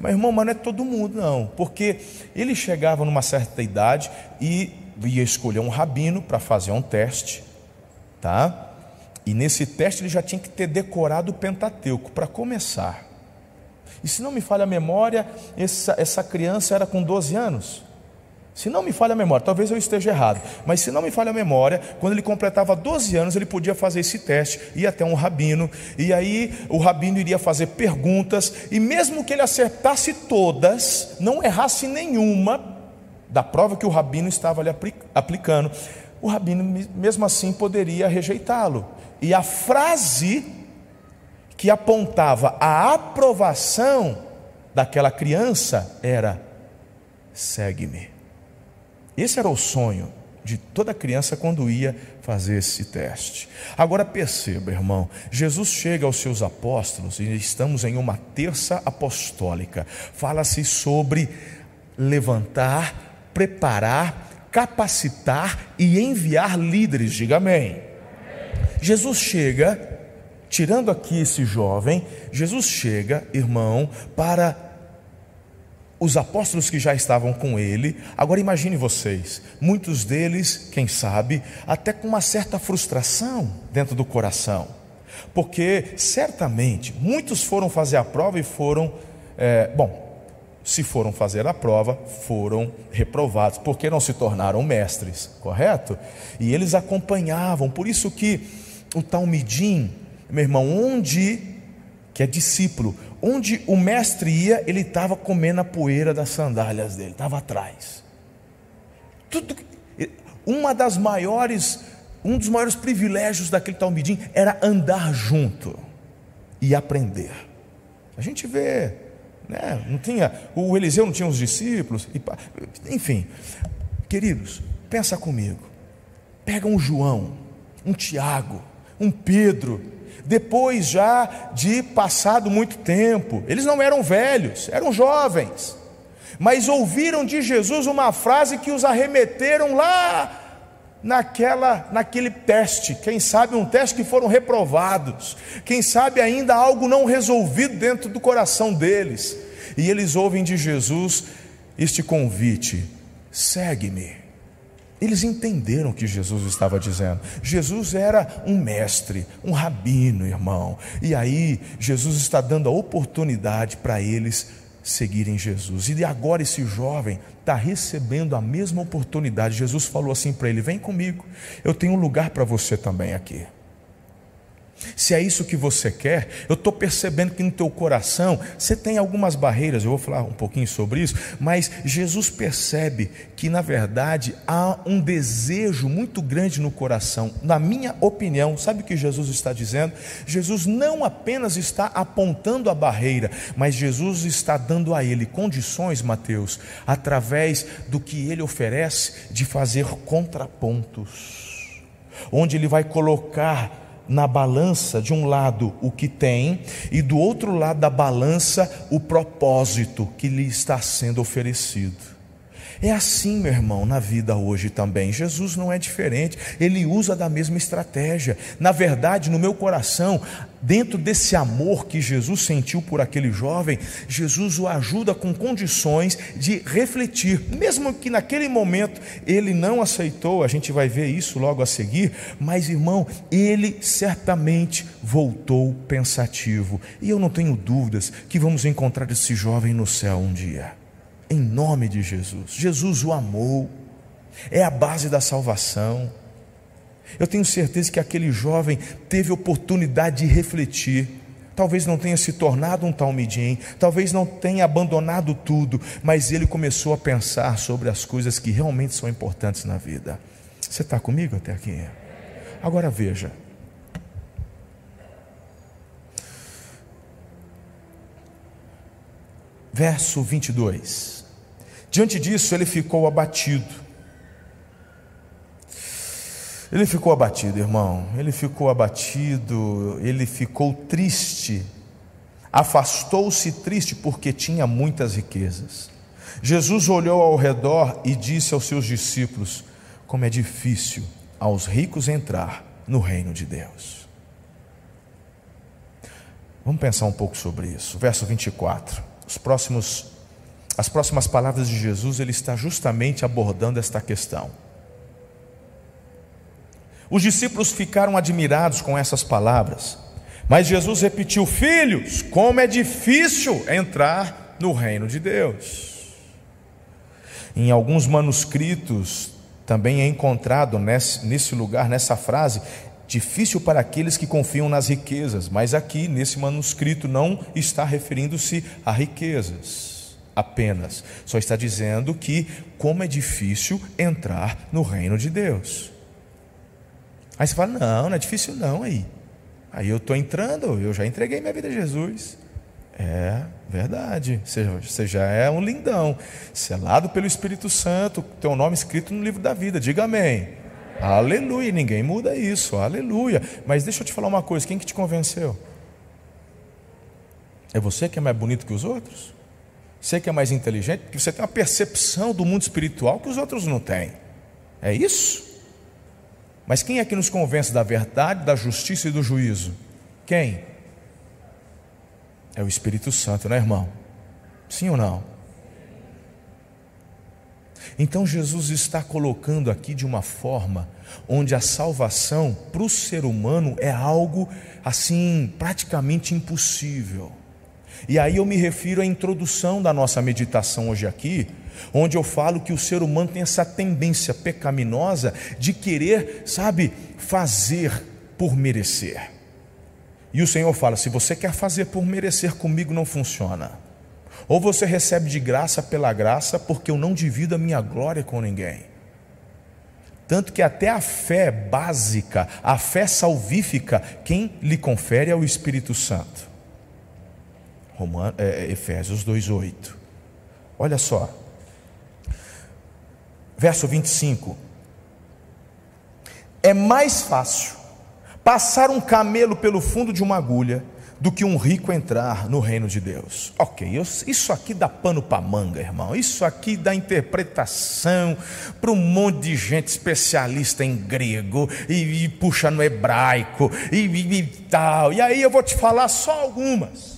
Mas, 0.00 0.12
irmão, 0.12 0.32
mas 0.32 0.46
não 0.46 0.52
é 0.52 0.54
todo 0.54 0.84
mundo, 0.84 1.20
não, 1.20 1.50
porque 1.56 1.98
ele 2.34 2.54
chegava 2.54 3.04
numa 3.04 3.20
certa 3.20 3.62
idade 3.62 4.10
e 4.40 4.72
ia 5.04 5.22
escolher 5.22 5.58
um 5.58 5.68
rabino 5.68 6.22
para 6.22 6.38
fazer 6.38 6.70
um 6.70 6.80
teste, 6.80 7.44
tá? 8.20 8.71
E 9.24 9.34
nesse 9.34 9.66
teste 9.66 10.02
ele 10.02 10.08
já 10.08 10.22
tinha 10.22 10.40
que 10.40 10.48
ter 10.48 10.66
decorado 10.66 11.30
o 11.30 11.34
Pentateuco 11.34 12.10
para 12.10 12.26
começar. 12.26 13.06
E 14.02 14.08
se 14.08 14.20
não 14.20 14.32
me 14.32 14.40
falha 14.40 14.64
a 14.64 14.66
memória, 14.66 15.26
essa, 15.56 15.94
essa 15.96 16.24
criança 16.24 16.74
era 16.74 16.86
com 16.86 17.02
12 17.02 17.36
anos. 17.36 17.82
Se 18.54 18.68
não 18.68 18.82
me 18.82 18.92
falha 18.92 19.12
a 19.12 19.16
memória, 19.16 19.44
talvez 19.44 19.70
eu 19.70 19.78
esteja 19.78 20.10
errado, 20.10 20.40
mas 20.66 20.80
se 20.80 20.90
não 20.90 21.00
me 21.00 21.10
falha 21.10 21.30
a 21.30 21.34
memória, 21.34 21.80
quando 21.98 22.12
ele 22.12 22.20
completava 22.20 22.76
12 22.76 23.16
anos, 23.16 23.34
ele 23.34 23.46
podia 23.46 23.74
fazer 23.74 24.00
esse 24.00 24.18
teste, 24.18 24.60
ia 24.76 24.90
até 24.90 25.02
um 25.04 25.14
rabino, 25.14 25.70
e 25.96 26.12
aí 26.12 26.52
o 26.68 26.76
rabino 26.76 27.18
iria 27.18 27.38
fazer 27.38 27.68
perguntas, 27.68 28.66
e 28.70 28.78
mesmo 28.78 29.24
que 29.24 29.32
ele 29.32 29.40
acertasse 29.40 30.12
todas, 30.12 31.16
não 31.18 31.42
errasse 31.42 31.86
nenhuma 31.86 32.60
da 33.26 33.42
prova 33.42 33.74
que 33.74 33.86
o 33.86 33.88
rabino 33.88 34.28
estava 34.28 34.60
ali 34.60 34.68
aplicando, 35.14 35.70
o 36.20 36.28
rabino 36.28 36.62
mesmo 36.94 37.24
assim 37.24 37.54
poderia 37.54 38.06
rejeitá-lo. 38.06 38.86
E 39.22 39.32
a 39.32 39.42
frase 39.42 40.44
que 41.56 41.70
apontava 41.70 42.56
a 42.60 42.92
aprovação 42.92 44.18
daquela 44.74 45.12
criança 45.12 46.00
era: 46.02 46.42
segue-me. 47.32 48.10
Esse 49.16 49.38
era 49.38 49.48
o 49.48 49.56
sonho 49.56 50.12
de 50.44 50.56
toda 50.56 50.92
criança 50.92 51.36
quando 51.36 51.70
ia 51.70 51.94
fazer 52.20 52.58
esse 52.58 52.86
teste. 52.86 53.48
Agora 53.78 54.04
perceba, 54.04 54.72
irmão, 54.72 55.08
Jesus 55.30 55.68
chega 55.68 56.04
aos 56.04 56.16
seus 56.16 56.42
apóstolos 56.42 57.20
e 57.20 57.32
estamos 57.36 57.84
em 57.84 57.96
uma 57.96 58.18
terça 58.34 58.82
apostólica. 58.84 59.86
Fala-se 59.88 60.64
sobre 60.64 61.28
levantar, 61.96 63.30
preparar, 63.32 64.48
capacitar 64.50 65.74
e 65.78 66.00
enviar 66.00 66.58
líderes. 66.58 67.12
Diga 67.12 67.36
amém. 67.36 67.91
Jesus 68.82 69.18
chega, 69.18 70.00
tirando 70.50 70.90
aqui 70.90 71.20
esse 71.20 71.44
jovem, 71.44 72.04
Jesus 72.32 72.66
chega, 72.66 73.22
irmão, 73.32 73.88
para 74.16 74.72
os 76.00 76.16
apóstolos 76.16 76.68
que 76.68 76.80
já 76.80 76.92
estavam 76.92 77.32
com 77.32 77.60
ele. 77.60 77.96
Agora 78.16 78.40
imagine 78.40 78.76
vocês, 78.76 79.40
muitos 79.60 80.04
deles, 80.04 80.68
quem 80.72 80.88
sabe, 80.88 81.40
até 81.64 81.92
com 81.92 82.08
uma 82.08 82.20
certa 82.20 82.58
frustração 82.58 83.48
dentro 83.72 83.94
do 83.94 84.04
coração, 84.04 84.66
porque 85.32 85.94
certamente 85.96 86.92
muitos 86.98 87.44
foram 87.44 87.70
fazer 87.70 87.98
a 87.98 88.04
prova 88.04 88.40
e 88.40 88.42
foram, 88.42 88.92
é, 89.38 89.68
bom, 89.76 90.10
se 90.64 90.82
foram 90.82 91.12
fazer 91.12 91.46
a 91.46 91.54
prova, 91.54 91.96
foram 92.26 92.72
reprovados, 92.90 93.58
porque 93.58 93.88
não 93.88 94.00
se 94.00 94.12
tornaram 94.12 94.60
mestres, 94.60 95.30
correto? 95.40 95.96
E 96.40 96.52
eles 96.52 96.74
acompanhavam, 96.74 97.70
por 97.70 97.86
isso 97.86 98.10
que 98.10 98.61
o 98.94 99.02
Talmidim, 99.02 99.90
meu 100.28 100.42
irmão, 100.42 100.68
onde, 100.84 101.40
que 102.12 102.22
é 102.22 102.26
discípulo, 102.26 102.96
onde 103.20 103.62
o 103.66 103.76
mestre 103.76 104.30
ia, 104.30 104.64
ele 104.66 104.80
estava 104.80 105.16
comendo 105.16 105.60
a 105.60 105.64
poeira 105.64 106.12
das 106.12 106.28
sandálias 106.30 106.96
dele, 106.96 107.12
estava 107.12 107.38
atrás. 107.38 108.02
Tudo, 109.30 109.56
uma 110.44 110.74
das 110.74 110.98
maiores, 110.98 111.80
um 112.24 112.36
dos 112.36 112.48
maiores 112.48 112.74
privilégios 112.74 113.48
daquele 113.48 113.76
Talmidim 113.76 114.18
era 114.34 114.58
andar 114.62 115.12
junto 115.12 115.78
e 116.60 116.74
aprender. 116.74 117.32
A 118.16 118.20
gente 118.20 118.46
vê, 118.46 118.94
né? 119.48 119.84
Não 119.88 119.98
tinha, 119.98 120.32
o 120.54 120.76
Eliseu 120.76 121.06
não 121.06 121.12
tinha 121.12 121.28
os 121.28 121.38
discípulos, 121.38 122.08
enfim. 122.88 123.26
Queridos, 124.08 124.62
pensa 124.90 125.16
comigo. 125.16 125.70
Pega 126.44 126.66
um 126.66 126.78
João, 126.78 127.34
um 127.86 127.92
Tiago, 127.92 128.62
um 129.02 129.10
Pedro, 129.10 129.80
depois 130.24 130.86
já 130.86 131.50
de 131.52 131.82
passado 131.82 132.48
muito 132.48 132.78
tempo, 132.78 133.42
eles 133.48 133.64
não 133.64 133.82
eram 133.82 134.02
velhos, 134.02 134.68
eram 134.72 134.92
jovens, 134.92 135.76
mas 136.38 136.68
ouviram 136.68 137.24
de 137.24 137.42
Jesus 137.42 137.86
uma 137.86 138.12
frase 138.12 138.58
que 138.58 138.70
os 138.70 138.84
arremeteram 138.84 139.74
lá 139.74 140.38
naquela, 141.02 141.88
naquele 141.90 142.30
teste, 142.30 142.94
quem 142.94 143.18
sabe 143.18 143.56
um 143.56 143.64
teste 143.64 143.96
que 143.96 144.04
foram 144.04 144.28
reprovados, 144.28 145.36
quem 145.64 145.82
sabe 145.82 146.20
ainda 146.20 146.54
algo 146.54 146.86
não 146.86 147.04
resolvido 147.04 147.74
dentro 147.74 148.08
do 148.08 148.20
coração 148.20 148.72
deles, 148.72 149.36
e 149.76 149.90
eles 149.90 150.14
ouvem 150.14 150.44
de 150.44 150.56
Jesus 150.56 151.24
este 151.76 152.02
convite: 152.02 152.84
segue-me. 153.32 154.21
Eles 155.02 155.24
entenderam 155.24 155.90
o 155.90 155.92
que 155.92 156.06
Jesus 156.06 156.46
estava 156.46 156.78
dizendo. 156.78 157.18
Jesus 157.42 157.92
era 157.92 158.44
um 158.46 158.56
mestre, 158.56 159.26
um 159.42 159.50
rabino, 159.50 160.24
irmão. 160.24 160.78
E 161.02 161.12
aí, 161.12 161.60
Jesus 161.80 162.18
está 162.18 162.40
dando 162.40 162.68
a 162.68 162.72
oportunidade 162.72 163.78
para 163.78 164.00
eles 164.00 164.50
seguirem 164.80 165.36
Jesus. 165.36 165.88
E 165.88 166.04
agora 166.04 166.42
esse 166.42 166.64
jovem 166.64 167.18
está 167.40 167.56
recebendo 167.56 168.36
a 168.36 168.40
mesma 168.40 168.82
oportunidade. 168.82 169.56
Jesus 169.56 169.86
falou 169.86 170.12
assim 170.12 170.32
para 170.32 170.48
ele: 170.48 170.60
Vem 170.60 170.78
comigo, 170.78 171.26
eu 171.64 171.74
tenho 171.74 171.94
um 171.94 172.00
lugar 172.00 172.30
para 172.30 172.44
você 172.44 172.76
também 172.76 173.12
aqui. 173.12 173.44
Se 174.96 175.14
é 175.14 175.20
isso 175.20 175.44
que 175.44 175.56
você 175.56 175.90
quer, 175.90 176.28
eu 176.48 176.54
estou 176.54 176.72
percebendo 176.72 177.34
que 177.34 177.42
no 177.42 177.50
teu 177.50 177.70
coração 177.70 178.38
você 178.58 178.76
tem 178.76 178.98
algumas 178.98 179.34
barreiras, 179.34 179.84
eu 179.84 179.90
vou 179.90 179.98
falar 179.98 180.22
um 180.22 180.32
pouquinho 180.32 180.66
sobre 180.66 181.00
isso, 181.00 181.14
mas 181.40 181.70
Jesus 181.84 182.30
percebe 182.30 183.10
que 183.36 183.48
na 183.48 183.60
verdade 183.60 184.34
há 184.46 184.78
um 184.86 185.00
desejo 185.00 185.88
muito 185.88 186.22
grande 186.22 186.60
no 186.60 186.70
coração. 186.70 187.32
Na 187.42 187.58
minha 187.58 187.94
opinião, 188.00 188.56
sabe 188.56 188.82
o 188.82 188.84
que 188.84 188.96
Jesus 188.96 189.28
está 189.28 189.52
dizendo? 189.52 189.92
Jesus 190.26 190.66
não 190.66 191.04
apenas 191.04 191.56
está 191.56 191.86
apontando 191.86 192.70
a 192.70 192.74
barreira, 192.74 193.30
mas 193.56 193.74
Jesus 193.74 194.24
está 194.24 194.56
dando 194.56 194.94
a 194.94 195.04
ele 195.04 195.26
condições, 195.26 196.02
Mateus, 196.02 196.60
através 196.86 197.66
do 197.88 197.98
que 197.98 198.30
ele 198.30 198.42
oferece, 198.42 199.12
de 199.30 199.44
fazer 199.44 199.86
contrapontos, 200.04 201.82
onde 202.30 202.56
ele 202.56 202.68
vai 202.68 202.84
colocar 202.84 203.81
na 204.08 204.26
balança, 204.26 205.00
de 205.00 205.12
um 205.12 205.26
lado 205.26 205.72
o 205.80 205.90
que 205.90 206.08
tem, 206.08 206.60
e 206.90 207.00
do 207.02 207.16
outro 207.16 207.54
lado 207.56 207.80
da 207.80 207.90
balança 207.90 208.86
o 208.90 209.00
propósito 209.00 210.08
que 210.18 210.28
lhe 210.28 210.46
está 210.46 210.80
sendo 210.80 211.20
oferecido. 211.20 212.11
É 212.80 212.90
assim, 212.90 213.38
meu 213.38 213.52
irmão, 213.52 213.84
na 213.84 213.98
vida 213.98 214.36
hoje 214.36 214.70
também. 214.70 215.12
Jesus 215.12 215.56
não 215.56 215.72
é 215.72 215.78
diferente, 215.78 216.38
ele 216.60 216.86
usa 216.86 217.14
da 217.14 217.28
mesma 217.28 217.56
estratégia. 217.56 218.36
Na 218.58 218.72
verdade, 218.72 219.30
no 219.30 219.38
meu 219.38 219.52
coração, 219.54 220.20
dentro 220.62 220.96
desse 220.96 221.34
amor 221.34 221.86
que 221.86 222.00
Jesus 222.00 222.42
sentiu 222.42 222.80
por 222.80 223.00
aquele 223.00 223.32
jovem, 223.32 223.78
Jesus 224.08 224.58
o 224.58 224.68
ajuda 224.68 225.14
com 225.14 225.34
condições 225.34 226.18
de 226.36 226.62
refletir, 226.64 227.40
mesmo 227.56 227.92
que 227.92 228.08
naquele 228.08 228.48
momento 228.48 229.00
ele 229.26 229.52
não 229.52 229.82
aceitou, 229.82 230.44
a 230.44 230.48
gente 230.48 230.70
vai 230.70 230.88
ver 230.88 231.06
isso 231.06 231.38
logo 231.38 231.62
a 231.62 231.66
seguir, 231.66 232.12
mas 232.38 232.68
irmão, 232.68 233.06
ele 233.30 233.78
certamente 233.80 234.86
voltou 235.02 235.74
pensativo. 235.88 236.80
E 237.00 237.10
eu 237.10 237.18
não 237.18 237.28
tenho 237.28 237.56
dúvidas 237.56 238.12
que 238.28 238.38
vamos 238.38 238.64
encontrar 238.64 239.10
esse 239.10 239.34
jovem 239.34 239.74
no 239.74 239.86
céu 239.86 240.18
um 240.18 240.32
dia 240.32 240.81
em 241.32 241.40
nome 241.40 241.88
de 241.88 242.02
Jesus. 242.02 242.52
Jesus 242.52 243.02
o 243.04 243.12
amou, 243.12 243.68
é 244.50 244.62
a 244.62 244.70
base 244.70 245.08
da 245.08 245.20
salvação. 245.20 246.12
Eu 247.18 247.26
tenho 247.26 247.44
certeza 247.44 247.90
que 247.90 248.00
aquele 248.00 248.30
jovem 248.30 248.78
teve 249.08 249.32
oportunidade 249.32 250.26
de 250.26 250.32
refletir. 250.32 251.08
talvez 251.54 251.84
não 251.84 251.98
tenha 251.98 252.16
se 252.16 252.32
tornado 252.32 252.86
um 252.86 252.92
talmidim, 252.92 253.58
talvez 253.78 254.10
não 254.10 254.24
tenha 254.24 254.64
abandonado 254.64 255.34
tudo, 255.34 255.78
mas 256.02 256.32
ele 256.32 256.46
começou 256.46 256.94
a 256.94 256.96
pensar 256.96 257.58
sobre 257.58 257.90
as 257.90 258.06
coisas 258.06 258.38
que 258.38 258.50
realmente 258.50 258.94
são 258.94 259.06
importantes 259.06 259.64
na 259.64 259.76
vida. 259.76 260.18
Você 260.60 260.80
está 260.80 260.98
comigo 260.98 261.36
até 261.36 261.52
aqui? 261.52 261.84
Agora 262.62 262.88
veja. 262.88 263.30
Verso 269.72 270.22
22. 270.22 271.21
Diante 271.92 272.18
disso, 272.18 272.52
ele 272.54 272.66
ficou 272.66 273.06
abatido 273.06 273.82
ele 276.72 276.86
ficou 276.86 277.12
abatido, 277.12 277.58
irmão. 277.58 278.08
Ele 278.16 278.32
ficou 278.32 278.70
abatido, 278.70 280.00
ele 280.00 280.24
ficou 280.24 280.72
triste. 280.72 281.62
Afastou-se 282.50 283.52
triste 283.52 283.94
porque 283.94 284.32
tinha 284.32 284.66
muitas 284.66 285.14
riquezas. 285.14 285.90
Jesus 286.42 286.88
olhou 286.88 287.20
ao 287.20 287.36
redor 287.36 288.00
e 288.06 288.16
disse 288.16 288.54
aos 288.54 288.64
seus 288.64 288.86
discípulos: 288.86 289.62
Como 290.06 290.24
é 290.24 290.30
difícil 290.30 291.04
aos 291.38 291.66
ricos 291.66 292.08
entrar 292.08 292.64
no 292.86 293.00
reino 293.00 293.34
de 293.34 293.44
Deus. 293.44 294.08
Vamos 296.64 296.80
pensar 296.80 297.04
um 297.04 297.12
pouco 297.12 297.36
sobre 297.36 297.66
isso. 297.66 297.98
Verso 297.98 298.24
24. 298.24 299.02
Os 299.26 299.36
próximos, 299.36 300.06
as 300.76 300.88
próximas 300.88 301.26
palavras 301.26 301.68
de 301.68 301.78
Jesus, 301.78 302.18
ele 302.18 302.30
está 302.30 302.56
justamente 302.56 303.24
abordando 303.24 303.78
esta 303.78 304.00
questão. 304.00 304.50
Os 307.10 307.20
discípulos 307.20 307.72
ficaram 307.72 308.16
admirados 308.16 308.80
com 308.80 308.96
essas 308.96 309.22
palavras, 309.22 309.98
mas 310.48 310.66
Jesus 310.66 311.02
repetiu: 311.02 311.44
Filhos, 311.44 312.22
como 312.22 312.58
é 312.58 312.66
difícil 312.66 313.62
entrar 313.68 314.56
no 314.58 314.72
reino 314.72 315.06
de 315.06 315.18
Deus. 315.18 315.92
Em 317.54 317.70
alguns 317.70 318.06
manuscritos 318.06 319.30
também 319.66 320.00
é 320.00 320.06
encontrado 320.06 320.78
nesse, 320.78 321.54
lugar, 321.54 321.86
nessa 321.86 322.16
frase, 322.16 322.62
difícil 323.06 323.60
para 323.60 323.80
aqueles 323.80 324.16
que 324.16 324.26
confiam 324.26 324.70
nas 324.70 324.88
riquezas, 324.88 325.50
mas 325.50 325.74
aqui 325.74 326.08
nesse 326.08 326.38
manuscrito 326.38 327.06
não 327.06 327.38
está 327.54 327.84
referindo-se 327.84 328.64
a 328.84 328.90
riquezas 328.90 330.01
apenas, 330.34 331.04
só 331.24 331.38
está 331.38 331.56
dizendo 331.56 332.14
que 332.14 332.46
como 332.78 333.02
é 333.02 333.06
difícil 333.06 333.80
entrar 333.98 334.68
no 334.72 334.82
reino 334.82 335.18
de 335.18 335.30
Deus. 335.30 335.90
Aí 337.38 337.46
você 337.46 337.54
fala: 337.54 337.78
não, 337.78 338.08
não 338.08 338.16
é 338.16 338.18
difícil 338.18 338.54
não 338.54 338.82
aí. 338.82 339.04
Aí 339.72 339.88
eu 339.88 339.96
estou 339.96 340.14
entrando, 340.14 340.78
eu 340.80 340.92
já 340.92 341.06
entreguei 341.06 341.40
minha 341.40 341.52
vida 341.52 341.68
a 341.68 341.70
Jesus. 341.70 342.38
É 342.98 343.42
verdade, 343.70 344.38
você 344.44 345.06
já 345.06 345.24
é 345.24 345.50
um 345.50 345.60
lindão, 345.60 346.16
selado 346.52 347.08
pelo 347.08 347.26
Espírito 347.26 347.70
Santo, 347.70 348.22
teu 348.38 348.54
nome 348.54 348.74
escrito 348.74 349.14
no 349.14 349.24
livro 349.24 349.40
da 349.40 349.54
vida, 349.54 349.80
diga 349.80 350.04
amém. 350.04 350.50
Aleluia, 351.00 351.72
ninguém 351.72 352.02
muda 352.02 352.36
isso, 352.36 352.76
aleluia. 352.76 353.40
Mas 353.66 353.82
deixa 353.82 354.02
eu 354.02 354.06
te 354.06 354.12
falar 354.12 354.28
uma 354.28 354.42
coisa: 354.42 354.66
quem 354.66 354.78
que 354.78 354.86
te 354.86 354.94
convenceu? 354.94 355.58
É 357.72 357.80
você 357.80 358.08
que 358.08 358.18
é 358.18 358.22
mais 358.22 358.36
bonito 358.36 358.66
que 358.66 358.74
os 358.74 358.84
outros? 358.84 359.32
Você 360.02 360.20
que 360.20 360.28
é 360.28 360.32
mais 360.32 360.50
inteligente? 360.50 361.02
Porque 361.02 361.18
você 361.20 361.30
tem 361.30 361.40
uma 361.40 361.48
percepção 361.48 362.34
do 362.34 362.44
mundo 362.44 362.62
espiritual 362.62 363.20
que 363.20 363.28
os 363.28 363.38
outros 363.38 363.68
não 363.68 363.78
têm. 363.78 364.12
É 364.82 364.92
isso? 364.92 365.60
Mas 366.66 366.82
quem 366.82 366.98
é 366.98 367.04
que 367.04 367.14
nos 367.14 367.30
convence 367.30 367.72
da 367.72 367.84
verdade, 367.84 368.44
da 368.44 368.56
justiça 368.56 369.06
e 369.06 369.12
do 369.12 369.22
juízo? 369.22 369.72
Quem? 370.26 370.64
É 372.56 372.64
o 372.64 372.66
Espírito 372.66 373.12
Santo, 373.12 373.48
né, 373.48 373.56
irmão? 373.56 373.88
Sim 374.68 374.90
ou 374.90 374.96
não? 374.96 375.22
Então 377.96 378.26
Jesus 378.26 378.70
está 378.70 379.04
colocando 379.04 379.70
aqui 379.70 379.94
de 379.94 380.04
uma 380.04 380.20
forma 380.20 380.88
onde 381.28 381.54
a 381.54 381.60
salvação 381.60 382.56
para 382.72 382.82
o 382.82 382.88
ser 382.88 383.24
humano 383.24 383.76
é 383.78 383.90
algo 383.92 384.48
assim 384.84 385.54
praticamente 385.60 386.34
impossível. 386.34 387.30
E 388.08 388.18
aí 388.18 388.36
eu 388.36 388.44
me 388.44 388.56
refiro 388.56 389.00
à 389.00 389.04
introdução 389.04 389.80
da 389.80 389.92
nossa 389.92 390.20
meditação 390.20 390.88
hoje 390.88 391.06
aqui, 391.06 391.46
onde 391.92 392.16
eu 392.16 392.22
falo 392.22 392.60
que 392.60 392.72
o 392.72 392.78
ser 392.78 393.02
humano 393.02 393.30
tem 393.32 393.42
essa 393.42 393.64
tendência 393.64 394.34
pecaminosa 394.34 395.32
de 395.58 395.72
querer, 395.72 396.42
sabe, 396.44 396.92
fazer 397.16 398.02
por 398.36 398.56
merecer. 398.56 399.30
E 400.34 400.42
o 400.42 400.46
Senhor 400.46 400.72
fala: 400.72 400.96
se 400.96 401.08
você 401.08 401.36
quer 401.36 401.52
fazer 401.52 401.86
por 401.86 402.04
merecer 402.04 402.54
comigo, 402.54 402.92
não 402.92 403.04
funciona. 403.04 403.72
Ou 404.48 404.60
você 404.60 404.84
recebe 404.84 405.30
de 405.30 405.38
graça 405.38 405.82
pela 405.82 406.12
graça, 406.12 406.58
porque 406.58 406.90
eu 406.90 406.96
não 406.96 407.14
divido 407.14 407.54
a 407.54 407.58
minha 407.58 407.80
glória 407.80 408.22
com 408.22 408.40
ninguém. 408.40 408.80
Tanto 410.26 410.52
que 410.52 410.62
até 410.62 410.88
a 410.88 411.00
fé 411.00 411.50
básica, 411.50 412.48
a 412.62 412.78
fé 412.78 413.06
salvífica, 413.06 414.02
quem 414.24 414.54
lhe 414.62 414.78
confere 414.78 415.30
é 415.30 415.36
o 415.36 415.44
Espírito 415.44 415.94
Santo. 415.94 416.51
Roman, 418.02 418.34
é, 418.36 418.66
Efésios 418.70 419.24
2,8. 419.24 419.94
Olha 420.78 420.98
só, 420.98 421.32
verso 423.56 423.86
25. 423.86 424.56
É 426.62 426.74
mais 426.74 427.22
fácil 427.22 427.76
passar 428.42 428.90
um 428.90 429.00
camelo 429.00 429.54
pelo 429.54 429.80
fundo 429.80 430.12
de 430.12 430.22
uma 430.22 430.36
agulha 430.36 430.84
do 431.20 431.30
que 431.30 431.44
um 431.44 431.56
rico 431.56 431.92
entrar 431.92 432.48
no 432.48 432.58
reino 432.58 432.88
de 432.88 433.00
Deus. 433.00 433.52
Ok, 433.56 433.88
isso 434.26 434.52
aqui 434.52 434.74
dá 434.74 434.88
pano 434.88 435.22
para 435.22 435.40
manga, 435.40 435.78
irmão. 435.78 436.16
Isso 436.16 436.44
aqui 436.44 436.76
dá 436.76 436.92
interpretação 436.92 438.36
para 438.80 438.90
um 438.90 438.96
monte 438.96 439.42
de 439.42 439.56
gente 439.56 439.86
especialista 439.86 440.84
em 440.84 440.96
grego 440.96 441.70
e, 441.88 442.24
e 442.24 442.28
puxa 442.28 442.72
no 442.72 442.82
hebraico 442.82 443.70
e, 443.92 443.98
e, 443.98 444.34
e 444.38 444.46
tal. 444.68 445.12
E 445.12 445.20
aí 445.20 445.40
eu 445.40 445.48
vou 445.48 445.62
te 445.62 445.76
falar 445.76 446.08
só 446.08 446.32
algumas. 446.42 447.11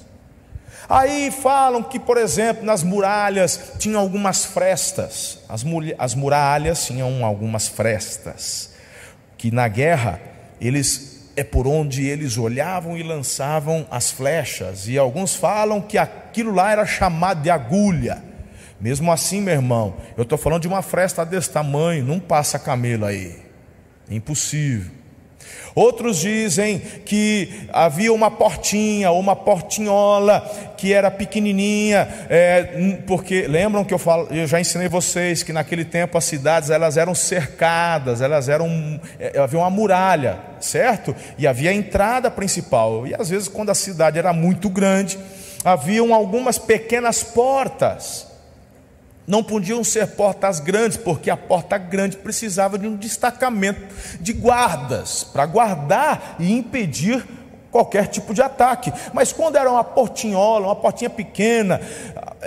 Aí 0.89 1.31
falam 1.31 1.83
que, 1.83 1.99
por 1.99 2.17
exemplo, 2.17 2.65
nas 2.65 2.83
muralhas 2.83 3.73
tinham 3.79 4.01
algumas 4.01 4.45
frestas, 4.45 5.41
as, 5.49 5.65
as 5.99 6.15
muralhas 6.15 6.87
tinham 6.87 7.25
algumas 7.25 7.69
frestas, 7.69 8.71
que 9.39 9.51
na 9.51 9.67
guerra 9.67 10.21
eles 10.61 11.15
é 11.37 11.43
por 11.43 11.67
onde 11.67 12.07
eles 12.07 12.39
olhavam 12.39 12.97
e 12.97 13.03
lançavam 13.03 13.87
as 13.91 14.11
flechas, 14.11 14.87
e 14.87 14.97
alguns 14.99 15.35
falam 15.35 15.81
que 15.81 15.99
aquilo 15.99 16.55
lá 16.55 16.71
era 16.71 16.87
chamado 16.87 17.43
de 17.43 17.51
agulha. 17.51 18.23
Mesmo 18.81 19.11
assim, 19.11 19.41
meu 19.41 19.55
irmão, 19.55 19.95
eu 20.17 20.23
estou 20.23 20.37
falando 20.37 20.63
de 20.63 20.69
uma 20.69 20.83
fresta 20.83 21.25
desse 21.25 21.51
tamanho, 21.51 22.05
não 22.05 22.21
passa 22.21 22.59
camelo 22.59 23.07
aí, 23.07 23.37
impossível. 24.11 24.93
Outros 25.75 26.21
dizem 26.21 26.79
que 26.79 27.69
havia 27.73 28.13
uma 28.13 28.31
portinha, 28.31 29.11
uma 29.11 29.35
portinhola, 29.35 30.41
que 30.85 30.93
era 30.93 31.11
pequenininha, 31.11 32.07
é, 32.29 32.99
porque 33.07 33.47
lembram 33.47 33.87
que 33.87 33.95
eu, 33.95 33.99
falo, 33.99 34.29
eu 34.31 34.47
já 34.47 34.61
ensinei 34.61 34.87
vocês 34.87 35.43
que 35.43 35.51
naquele 35.51 35.83
tempo 35.83 36.19
as 36.19 36.25
cidades 36.25 36.69
elas 36.69 36.99
eram 36.99 37.15
cercadas, 37.15 38.21
elas 38.21 38.51
eram 38.51 39.01
é, 39.19 39.41
havia 39.41 39.61
uma 39.61 39.71
muralha, 39.71 40.39
certo? 40.61 41.17
E 41.39 41.47
havia 41.47 41.71
a 41.71 41.73
entrada 41.73 42.31
principal. 42.31 43.07
E 43.07 43.15
às 43.15 43.31
vezes 43.31 43.49
quando 43.49 43.71
a 43.71 43.75
cidade 43.75 44.19
era 44.19 44.31
muito 44.35 44.69
grande, 44.69 45.19
haviam 45.65 46.13
algumas 46.13 46.59
pequenas 46.59 47.23
portas 47.23 48.27
não 49.27 49.43
podiam 49.43 49.83
ser 49.83 50.09
portas 50.09 50.61
grandes, 50.61 50.99
porque 50.99 51.31
a 51.31 51.37
porta 51.39 51.79
grande 51.79 52.19
precisava 52.19 52.79
de 52.79 52.87
um 52.87 52.95
destacamento 52.95 53.81
de 54.21 54.35
guardas 54.35 55.25
para 55.25 55.47
guardar 55.47 56.37
e 56.39 56.53
impedir 56.53 57.25
qualquer 57.75 58.07
tipo 58.07 58.33
de 58.33 58.41
ataque. 58.41 58.93
Mas 59.13 59.33
quando 59.33 59.57
era 59.57 59.69
uma 59.69 59.83
portinhola, 59.83 60.67
uma 60.69 60.77
portinha 60.77 61.11
pequena, 61.11 61.81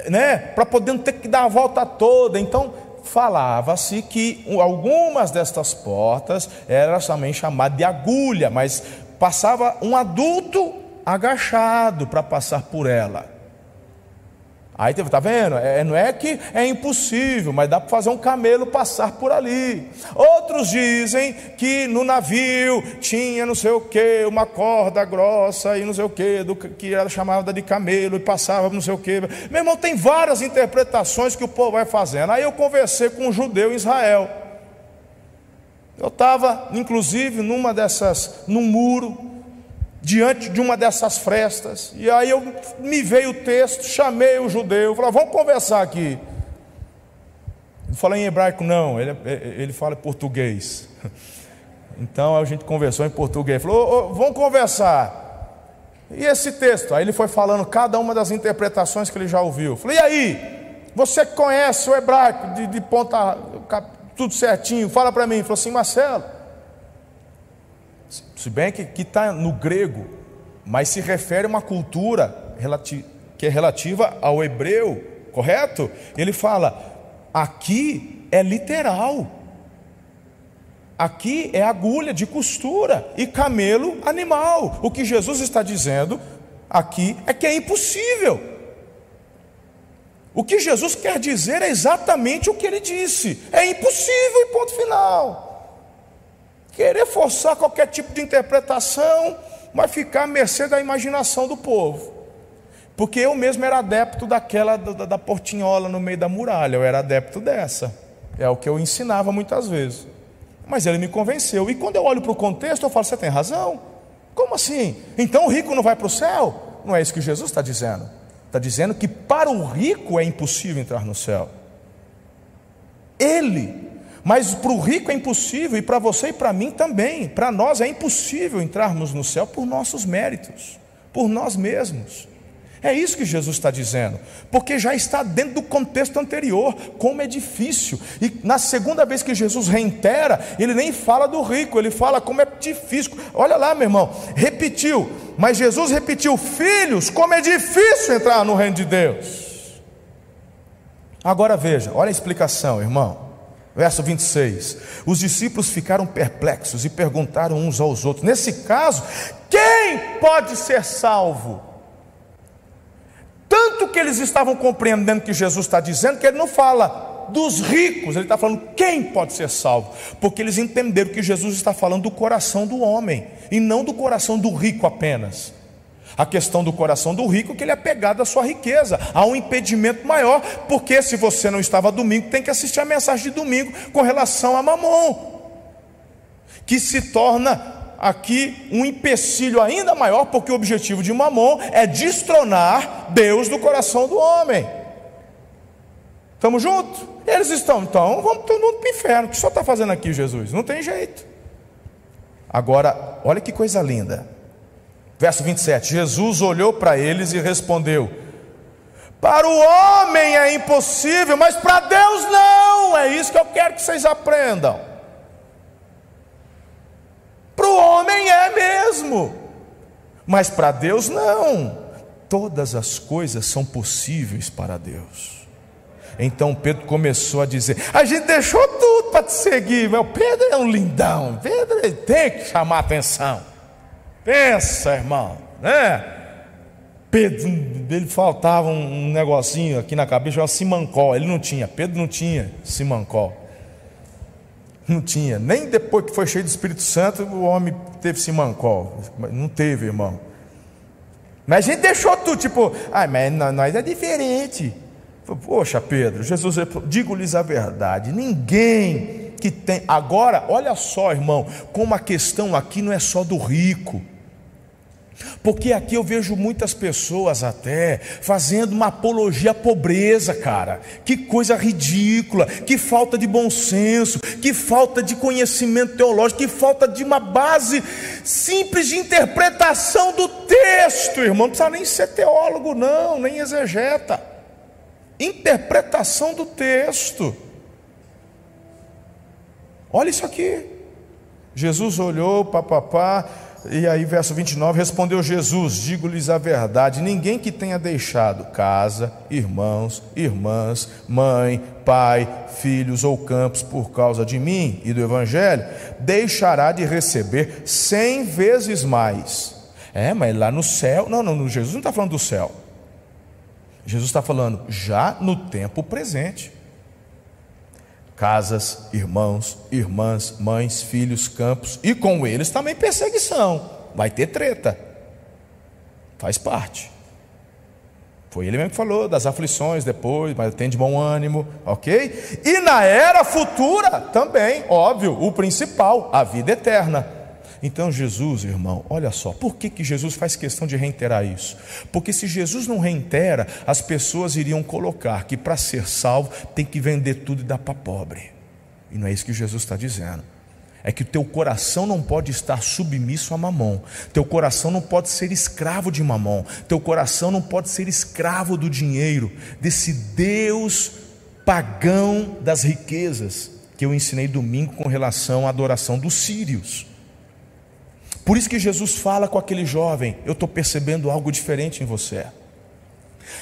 né, 0.10 0.38
para 0.38 0.66
poder 0.66 0.94
não 0.94 1.00
ter 1.00 1.12
que 1.12 1.28
dar 1.28 1.44
a 1.44 1.48
volta 1.50 1.86
toda, 1.86 2.40
então 2.40 2.74
falava-se 3.04 4.02
que 4.04 4.46
algumas 4.58 5.30
destas 5.30 5.74
portas 5.74 6.50
eram 6.66 6.98
também 7.00 7.34
chamadas 7.34 7.78
de 7.78 7.84
agulha, 7.84 8.50
mas 8.50 8.82
passava 9.20 9.76
um 9.82 9.98
adulto 9.98 10.74
agachado 11.06 12.08
para 12.08 12.24
passar 12.24 12.62
por 12.62 12.88
ela. 12.88 13.37
Aí 14.78 14.94
está 14.94 15.20
vendo? 15.20 15.58
É, 15.58 15.84
não 15.84 15.96
é 15.96 16.14
que 16.14 16.40
é 16.54 16.64
impossível, 16.68 17.52
mas 17.52 17.68
dá 17.68 17.80
para 17.80 17.90
fazer 17.90 18.12
um 18.12 18.18
camelo 18.18 18.68
passar 18.68 19.14
por 19.14 19.32
ali. 19.32 19.90
Outros 20.14 20.70
dizem 20.70 21.34
que 21.58 21.88
no 21.88 22.04
navio 22.04 22.84
tinha 23.00 23.44
não 23.44 23.56
sei 23.56 23.72
o 23.72 23.82
que, 23.82 24.24
uma 24.28 24.46
corda 24.46 25.04
grossa 25.04 25.80
e 25.80 25.84
não 25.84 25.96
sei 25.96 26.04
o 26.04 26.10
que, 26.10 26.44
do, 26.44 26.56
que 26.56 26.94
era 26.94 27.10
chamada 27.10 27.52
de 27.52 27.64
camelo 27.64 28.18
e 28.18 28.20
passava 28.20 28.70
não 28.70 28.80
sei 28.82 28.94
o 28.94 29.00
que. 29.00 29.20
Meu 29.50 29.62
irmão, 29.62 29.76
tem 29.76 29.96
várias 29.96 30.44
interpretações 30.44 31.36
que 31.36 31.44
o 31.44 31.48
povo 31.48 31.72
vai 31.72 31.86
fazendo. 31.86 32.32
Aí 32.32 32.44
eu 32.44 32.52
conversei 32.52 33.10
com 33.10 33.28
um 33.28 33.34
judeu 33.34 33.72
em 33.72 33.76
Israel. 33.76 34.30
Eu 35.98 36.10
estava, 36.10 36.70
inclusive, 36.72 37.42
numa 37.42 37.74
dessas, 37.74 38.44
num 38.48 38.62
muro, 38.62 39.37
diante 40.02 40.50
de 40.50 40.62
uma 40.62 40.78
dessas 40.78 41.18
frestas. 41.18 41.94
E 41.96 42.10
aí 42.10 42.30
eu 42.30 42.54
me 42.80 43.02
veio 43.02 43.32
o 43.32 43.34
texto, 43.34 43.84
chamei 43.84 44.40
o 44.40 44.50
judeu, 44.50 44.96
falei: 44.96 45.12
vamos 45.12 45.32
conversar 45.32 45.82
aqui. 45.82 46.18
Não 47.88 47.96
fala 47.96 48.18
em 48.18 48.26
hebraico, 48.26 48.64
não, 48.64 49.00
ele, 49.00 49.16
ele 49.26 49.74
fala 49.74 49.96
português. 49.96 50.88
Então 52.00 52.38
a 52.38 52.46
gente 52.46 52.64
conversou 52.64 53.08
em 53.08 53.10
português. 53.10 53.60
Falou: 53.60 53.90
oh, 53.90 54.12
oh, 54.12 54.14
vamos 54.14 54.36
conversar. 54.36 55.26
E 56.12 56.24
esse 56.26 56.52
texto? 56.52 56.94
Aí 56.94 57.04
ele 57.04 57.12
foi 57.12 57.28
falando 57.28 57.66
cada 57.66 57.98
uma 57.98 58.14
das 58.14 58.30
interpretações 58.30 59.10
que 59.10 59.18
ele 59.18 59.28
já 59.28 59.42
ouviu. 59.42 59.76
Falei: 59.76 59.98
e 59.98 60.00
aí? 60.00 60.58
Você 60.96 61.26
conhece 61.26 61.90
o 61.90 61.96
hebraico 61.96 62.54
de, 62.54 62.68
de 62.68 62.82
ponta, 62.82 63.36
tudo 64.16 64.34
certinho, 64.34 64.90
fala 64.90 65.12
para 65.12 65.26
mim. 65.26 65.36
Ele 65.36 65.44
falou 65.44 65.56
assim: 65.56 65.72
Marcelo, 65.72 66.24
se 68.48 68.50
bem 68.50 68.72
que 68.72 69.02
está 69.02 69.34
no 69.34 69.52
grego, 69.52 70.06
mas 70.66 70.88
se 70.88 71.02
refere 71.02 71.46
a 71.46 71.50
uma 71.50 71.62
cultura 71.62 72.56
que 73.38 73.46
é 73.46 73.50
relativa 73.50 74.18
ao 74.22 74.42
hebreu, 74.42 75.04
correto? 75.34 75.92
Ele 76.18 76.32
fala: 76.32 77.30
aqui 77.34 78.26
é 78.32 78.42
literal. 78.42 79.28
Aqui 80.98 81.52
é 81.52 81.62
agulha 81.62 82.14
de 82.14 82.26
costura 82.26 83.14
e 83.18 83.28
camelo 83.28 83.98
animal. 84.06 84.80
O 84.82 84.90
que 84.90 85.04
Jesus 85.04 85.42
está 85.42 85.62
dizendo 85.62 86.20
aqui 86.70 87.18
é 87.28 87.34
que 87.34 87.46
é 87.46 87.54
impossível. 87.54 88.42
O 90.34 90.42
que 90.42 90.58
Jesus 90.58 90.96
quer 90.96 91.20
dizer 91.20 91.62
é 91.62 91.68
exatamente 91.68 92.50
o 92.50 92.54
que 92.54 92.66
ele 92.66 92.80
disse: 92.80 93.44
é 93.52 93.66
impossível, 93.66 94.42
e 94.42 94.46
ponto 94.54 94.74
final. 94.74 95.47
Querer 96.78 97.08
forçar 97.08 97.56
qualquer 97.56 97.88
tipo 97.88 98.14
de 98.14 98.22
interpretação 98.22 99.36
vai 99.74 99.88
ficar 99.88 100.26
à 100.26 100.28
mercê 100.28 100.68
da 100.68 100.80
imaginação 100.80 101.48
do 101.48 101.58
povo. 101.58 102.14
Porque 102.96 103.20
eu 103.20 103.34
mesmo 103.34 103.66
era 103.66 103.80
adepto 103.80 104.28
daquela 104.28 104.78
da, 104.78 105.06
da 105.06 105.18
portinhola 105.18 105.90
no 105.90 106.00
meio 106.00 106.20
da 106.20 106.30
muralha, 106.30 106.76
eu 106.76 106.84
era 106.84 107.00
adepto 107.00 107.42
dessa. 107.42 107.92
É 108.38 108.48
o 108.48 108.56
que 108.56 108.70
eu 108.70 108.78
ensinava 108.78 109.32
muitas 109.32 109.68
vezes. 109.68 110.06
Mas 110.68 110.86
ele 110.86 111.00
me 111.00 111.08
convenceu. 111.08 111.68
E 111.68 111.74
quando 111.74 111.96
eu 111.96 112.04
olho 112.04 112.22
para 112.22 112.32
o 112.32 112.36
contexto, 112.36 112.84
eu 112.84 112.92
falo: 112.92 113.06
você 113.06 113.18
tem 113.18 113.30
razão. 113.32 113.82
Como 114.36 114.54
assim? 114.54 115.02
Então 115.18 115.48
o 115.48 115.50
rico 115.50 115.74
não 115.74 115.82
vai 115.82 115.96
para 115.96 116.06
o 116.06 116.10
céu? 116.12 116.82
Não 116.86 116.96
é 116.96 117.02
isso 117.02 117.12
que 117.12 117.22
Jesus 117.22 117.50
está 117.50 117.64
dizendo. 117.64 118.08
Está 118.46 118.60
dizendo 118.60 118.94
que 118.94 119.08
para 119.08 119.50
o 119.50 119.66
rico 119.66 120.20
é 120.20 120.24
impossível 120.24 120.80
entrar 120.80 121.04
no 121.04 121.16
céu. 121.16 121.50
Ele 123.18 123.87
mas 124.28 124.54
para 124.54 124.74
o 124.74 124.78
rico 124.78 125.10
é 125.10 125.14
impossível, 125.14 125.78
e 125.78 125.82
para 125.82 126.00
você 126.00 126.28
e 126.28 126.34
para 126.34 126.52
mim 126.52 126.70
também. 126.70 127.30
Para 127.30 127.50
nós 127.50 127.80
é 127.80 127.88
impossível 127.88 128.62
entrarmos 128.62 129.14
no 129.14 129.24
céu 129.24 129.48
por 129.48 129.66
nossos 129.66 130.04
méritos, 130.04 130.78
por 131.14 131.30
nós 131.30 131.56
mesmos. 131.56 132.28
É 132.84 132.92
isso 132.92 133.16
que 133.16 133.24
Jesus 133.24 133.56
está 133.56 133.72
dizendo, 133.72 134.20
porque 134.52 134.78
já 134.78 134.94
está 134.94 135.24
dentro 135.24 135.54
do 135.54 135.62
contexto 135.62 136.20
anterior, 136.20 136.76
como 136.98 137.22
é 137.22 137.26
difícil. 137.26 137.98
E 138.22 138.30
na 138.44 138.58
segunda 138.58 139.06
vez 139.06 139.24
que 139.24 139.34
Jesus 139.34 139.70
reitera, 139.70 140.46
ele 140.60 140.74
nem 140.74 140.92
fala 140.92 141.26
do 141.26 141.42
rico, 141.42 141.80
ele 141.80 141.90
fala 141.90 142.20
como 142.20 142.42
é 142.42 142.48
difícil. 142.60 143.18
Olha 143.34 143.56
lá, 143.56 143.74
meu 143.74 143.84
irmão, 143.86 144.14
repetiu, 144.36 145.10
mas 145.38 145.56
Jesus 145.56 145.90
repetiu: 145.90 146.36
Filhos, 146.36 147.10
como 147.10 147.34
é 147.34 147.40
difícil 147.40 148.16
entrar 148.16 148.44
no 148.44 148.56
reino 148.56 148.76
de 148.76 148.84
Deus. 148.84 149.82
Agora 151.24 151.56
veja, 151.56 151.94
olha 151.96 152.10
a 152.10 152.12
explicação, 152.12 152.82
irmão. 152.82 153.27
Verso 153.78 154.02
26. 154.02 154.78
Os 155.06 155.20
discípulos 155.20 155.70
ficaram 155.70 156.08
perplexos 156.08 156.84
e 156.84 156.90
perguntaram 156.90 157.56
uns 157.56 157.80
aos 157.80 158.06
outros: 158.06 158.26
Nesse 158.26 158.64
caso, 158.64 159.04
quem 159.52 160.20
pode 160.20 160.56
ser 160.56 160.84
salvo? 160.84 161.62
Tanto 163.48 163.88
que 163.90 164.00
eles 164.00 164.18
estavam 164.18 164.56
compreendendo 164.56 165.22
que 165.22 165.32
Jesus 165.32 165.68
está 165.68 165.80
dizendo, 165.80 166.18
que 166.18 166.26
ele 166.26 166.40
não 166.40 166.48
fala 166.48 167.28
dos 167.30 167.60
ricos, 167.60 168.16
ele 168.16 168.26
está 168.26 168.36
falando 168.36 168.62
quem 168.76 169.04
pode 169.04 169.34
ser 169.34 169.48
salvo, 169.48 169.94
porque 170.20 170.42
eles 170.42 170.58
entenderam 170.58 171.12
que 171.12 171.22
Jesus 171.22 171.54
está 171.56 171.72
falando 171.72 172.04
do 172.04 172.12
coração 172.12 172.66
do 172.66 172.80
homem 172.80 173.28
e 173.52 173.60
não 173.60 173.84
do 173.84 173.94
coração 173.94 174.40
do 174.40 174.54
rico 174.56 174.88
apenas. 174.88 175.54
A 176.18 176.26
questão 176.26 176.64
do 176.64 176.74
coração 176.74 177.14
do 177.14 177.28
rico 177.28 177.54
que 177.54 177.64
ele 177.64 177.70
é 177.70 177.76
apegado 177.76 178.22
à 178.22 178.26
sua 178.26 178.44
riqueza. 178.44 179.00
Há 179.14 179.24
um 179.26 179.36
impedimento 179.36 180.08
maior, 180.08 180.42
porque 180.68 181.02
se 181.02 181.16
você 181.16 181.52
não 181.52 181.60
estava 181.60 181.92
domingo, 181.92 182.30
tem 182.32 182.42
que 182.42 182.50
assistir 182.50 182.80
a 182.80 182.86
mensagem 182.86 183.26
de 183.26 183.32
domingo 183.32 183.72
com 183.94 184.02
relação 184.02 184.58
a 184.58 184.64
mamon, 184.64 185.40
que 186.66 186.80
se 186.80 187.12
torna 187.12 187.76
aqui 188.00 188.68
um 188.72 188.84
empecilho 188.84 189.62
ainda 189.62 189.94
maior, 189.94 190.26
porque 190.26 190.52
o 190.52 190.56
objetivo 190.56 191.04
de 191.04 191.14
mamon 191.14 191.60
é 191.72 191.86
destronar 191.86 193.08
Deus 193.12 193.48
do 193.48 193.60
coração 193.60 194.08
do 194.08 194.18
homem. 194.18 194.68
Estamos 196.34 196.64
juntos? 196.64 197.04
Eles 197.26 197.50
estão, 197.50 197.84
então 197.84 198.22
vamos 198.22 198.46
todo 198.46 198.60
mundo 198.60 198.78
para 198.80 198.90
o 198.90 198.94
inferno. 198.94 199.28
O 199.28 199.32
que 199.32 199.38
só 199.38 199.50
está 199.50 199.64
fazendo 199.64 199.92
aqui, 199.92 200.14
Jesus? 200.14 200.52
Não 200.52 200.64
tem 200.64 200.82
jeito. 200.82 201.26
Agora, 202.50 203.20
olha 203.24 203.42
que 203.42 203.52
coisa 203.52 203.82
linda. 203.82 204.37
Verso 205.20 205.44
27: 205.44 205.92
Jesus 205.92 206.42
olhou 206.42 206.74
para 206.74 206.98
eles 206.98 207.34
e 207.34 207.40
respondeu: 207.40 208.12
Para 209.20 209.48
o 209.48 209.58
homem 209.58 210.38
é 210.38 210.54
impossível, 210.54 211.36
mas 211.36 211.56
para 211.56 211.80
Deus 211.82 212.24
não. 212.26 212.98
É 212.98 213.08
isso 213.08 213.32
que 213.32 213.38
eu 213.38 213.46
quero 213.46 213.74
que 213.74 213.82
vocês 213.82 214.06
aprendam. 214.06 214.80
Para 217.56 217.68
o 217.68 217.76
homem 217.76 218.30
é 218.30 218.50
mesmo, 218.52 219.36
mas 220.26 220.50
para 220.50 220.72
Deus 220.72 221.10
não. 221.10 221.88
Todas 222.30 222.76
as 222.76 223.00
coisas 223.00 223.46
são 223.46 223.66
possíveis 223.66 224.50
para 224.50 224.78
Deus. 224.78 225.48
Então 226.20 226.54
Pedro 226.54 226.86
começou 226.86 227.42
a 227.42 227.46
dizer: 227.48 227.78
A 227.92 228.04
gente 228.04 228.28
deixou 228.28 228.66
tudo 228.68 229.10
para 229.12 229.24
te 229.24 229.34
seguir. 229.34 229.90
Meu 229.90 230.06
Pedro 230.06 230.48
é 230.52 230.58
um 230.58 230.70
lindão. 230.70 231.40
Pedro 231.42 231.92
tem 231.92 232.32
que 232.32 232.46
chamar 232.46 232.80
atenção. 232.80 233.42
Pensa, 234.28 234.96
irmão, 234.96 235.38
né? 235.62 236.04
Pedro, 237.10 237.48
ele 237.90 238.08
faltava 238.08 238.68
um 238.68 239.10
negocinho 239.14 239.80
aqui 239.80 239.96
na 239.96 240.06
cabeça, 240.06 240.34
chamava 240.34 240.50
Simancol. 240.50 241.16
Ele 241.16 241.26
não 241.26 241.40
tinha, 241.40 241.66
Pedro 241.66 241.98
não 241.98 242.10
tinha 242.10 242.52
Simancol. 242.62 243.32
Não 244.86 245.00
tinha, 245.00 245.40
nem 245.40 245.70
depois 245.70 246.04
que 246.04 246.12
foi 246.14 246.28
cheio 246.28 246.44
do 246.44 246.48
Espírito 246.50 246.82
Santo, 246.82 247.24
o 247.24 247.44
homem 247.44 247.74
teve 248.02 248.20
Simancol. 248.20 249.02
Não 249.32 249.48
teve, 249.48 249.86
irmão. 249.86 250.20
Mas 251.46 251.60
a 251.66 251.72
gente 251.72 251.82
deixou 251.82 252.18
tudo, 252.18 252.36
tipo, 252.36 252.76
ah, 252.92 253.08
mas 253.08 253.32
nós 253.32 253.76
é 253.76 253.82
diferente. 253.82 254.74
Poxa, 255.46 255.80
Pedro, 255.80 256.22
Jesus, 256.22 256.58
digo-lhes 256.88 257.34
a 257.34 257.42
verdade: 257.42 258.12
ninguém 258.12 259.32
que 259.40 259.50
tem. 259.50 259.84
Agora, 259.88 260.44
olha 260.50 260.76
só, 260.76 261.14
irmão, 261.14 261.48
como 261.72 261.96
a 261.96 262.00
questão 262.00 262.54
aqui 262.54 262.82
não 262.82 262.92
é 262.92 263.00
só 263.00 263.24
do 263.24 263.38
rico. 263.38 264.02
Porque 265.42 265.74
aqui 265.74 265.96
eu 265.96 266.04
vejo 266.04 266.36
muitas 266.36 266.74
pessoas 266.74 267.44
até 267.44 267.98
fazendo 267.98 268.74
uma 268.74 268.88
apologia 268.88 269.52
à 269.52 269.54
pobreza, 269.54 270.34
cara. 270.34 270.82
Que 271.04 271.18
coisa 271.18 271.56
ridícula, 271.56 272.46
que 272.46 272.78
falta 272.78 273.18
de 273.18 273.26
bom 273.26 273.50
senso, 273.50 274.20
que 274.20 274.54
falta 274.54 275.02
de 275.02 275.16
conhecimento 275.16 275.98
teológico, 275.98 276.42
que 276.42 276.48
falta 276.48 276.88
de 276.88 277.04
uma 277.04 277.20
base 277.20 277.84
simples 278.24 278.90
de 278.90 278.98
interpretação 278.98 280.14
do 280.14 280.28
texto, 280.28 281.22
irmão. 281.22 281.48
Não 281.48 281.50
precisa 281.50 281.70
nem 281.70 281.86
ser 281.86 282.08
teólogo, 282.08 282.76
não, 282.76 283.20
nem 283.20 283.40
exegeta. 283.40 284.22
Interpretação 285.20 286.34
do 286.34 286.46
texto. 286.46 287.36
Olha 289.92 290.10
isso 290.10 290.26
aqui. 290.26 290.64
Jesus 291.56 291.98
olhou, 291.98 292.46
papapá 292.46 293.47
e 293.66 293.88
aí, 293.88 294.06
verso 294.06 294.34
29, 294.34 294.78
respondeu 294.78 295.22
Jesus: 295.24 295.76
Digo-lhes 295.76 296.30
a 296.30 296.38
verdade: 296.38 297.02
ninguém 297.02 297.40
que 297.40 297.52
tenha 297.52 297.80
deixado 297.80 298.52
casa, 298.52 299.12
irmãos, 299.30 300.04
irmãs, 300.16 300.90
mãe, 301.08 301.62
pai, 301.84 302.28
filhos 302.62 303.04
ou 303.04 303.18
campos 303.18 303.64
por 303.64 303.92
causa 303.92 304.26
de 304.26 304.40
mim 304.40 304.82
e 304.84 304.94
do 304.94 305.02
Evangelho, 305.02 305.66
deixará 306.00 306.72
de 306.72 306.86
receber 306.86 307.64
cem 307.66 308.24
vezes 308.24 308.84
mais. 308.84 309.56
É, 309.94 310.14
mas 310.14 310.36
lá 310.36 310.52
no 310.52 310.62
céu, 310.62 311.08
não, 311.10 311.24
não, 311.24 311.50
Jesus 311.50 311.74
não 311.74 311.80
está 311.80 311.92
falando 311.92 312.12
do 312.12 312.20
céu. 312.20 312.52
Jesus 313.86 314.10
está 314.10 314.22
falando 314.22 314.62
já 314.70 315.18
no 315.20 315.36
tempo 315.36 315.82
presente 315.82 316.52
casas, 318.18 318.90
irmãos, 318.92 319.58
irmãs, 319.72 320.36
mães, 320.40 320.82
filhos, 320.82 321.28
campos, 321.28 321.80
e 321.84 321.94
com 321.94 322.26
eles 322.26 322.50
também 322.50 322.76
perseguição. 322.76 323.70
Vai 323.96 324.10
ter 324.10 324.28
treta. 324.28 324.78
Faz 326.18 326.38
parte. 326.38 326.92
Foi 328.32 328.48
ele 328.48 328.58
mesmo 328.58 328.72
que 328.72 328.76
falou 328.76 329.08
das 329.08 329.26
aflições 329.26 329.86
depois, 329.86 330.36
mas 330.36 330.54
tem 330.56 330.68
de 330.68 330.78
bom 330.78 331.00
ânimo, 331.00 331.48
ok? 331.66 332.42
E 332.44 332.60
na 332.60 332.84
era 332.84 333.24
futura 333.24 334.02
também, 334.02 334.66
óbvio, 334.68 335.18
o 335.24 335.32
principal, 335.32 336.10
a 336.12 336.24
vida 336.24 336.52
eterna. 336.52 337.17
Então, 337.62 337.92
Jesus, 337.92 338.44
irmão, 338.44 338.86
olha 338.90 339.12
só, 339.12 339.32
por 339.32 339.56
que, 339.56 339.70
que 339.70 339.84
Jesus 339.84 340.14
faz 340.14 340.36
questão 340.36 340.68
de 340.68 340.76
reiterar 340.76 341.26
isso? 341.26 341.58
Porque 341.92 342.14
se 342.14 342.28
Jesus 342.28 342.68
não 342.68 342.80
reitera, 342.80 343.48
as 343.66 343.82
pessoas 343.82 344.36
iriam 344.36 344.62
colocar 344.62 345.26
que 345.26 345.36
para 345.36 345.58
ser 345.58 345.88
salvo 345.88 346.30
tem 346.54 346.66
que 346.66 346.80
vender 346.80 347.16
tudo 347.16 347.42
e 347.42 347.46
dar 347.46 347.58
para 347.58 347.74
pobre. 347.74 348.32
E 348.92 348.98
não 348.98 349.08
é 349.08 349.12
isso 349.12 349.26
que 349.26 349.34
Jesus 349.34 349.64
está 349.64 349.76
dizendo. 349.76 350.24
É 350.84 350.92
que 350.92 351.02
o 351.02 351.06
teu 351.06 351.26
coração 351.26 351.86
não 351.86 352.02
pode 352.02 352.32
estar 352.32 352.62
submisso 352.62 353.34
a 353.34 353.38
mamon, 353.38 353.82
teu 354.14 354.24
coração 354.24 354.72
não 354.72 354.80
pode 354.80 355.10
ser 355.10 355.32
escravo 355.32 355.92
de 355.92 356.02
mamon, 356.02 356.46
teu 356.68 356.80
coração 356.80 357.30
não 357.30 357.42
pode 357.42 357.70
ser 357.70 357.88
escravo 357.90 358.56
do 358.56 358.70
dinheiro, 358.70 359.32
desse 359.60 359.92
Deus 359.92 360.92
pagão 361.44 362.38
das 362.42 362.64
riquezas 362.64 363.52
que 363.78 363.86
eu 363.86 363.94
ensinei 363.94 364.28
domingo 364.28 364.74
com 364.74 364.90
relação 364.90 365.46
à 365.46 365.50
adoração 365.50 366.00
dos 366.00 366.14
sírios. 366.14 366.86
Por 368.28 368.38
isso 368.38 368.50
que 368.50 368.60
Jesus 368.60 368.96
fala 368.96 369.26
com 369.26 369.38
aquele 369.38 369.66
jovem: 369.66 370.18
Eu 370.26 370.34
estou 370.34 370.50
percebendo 370.50 371.10
algo 371.10 371.32
diferente 371.32 371.82
em 371.82 371.86
você. 371.86 372.26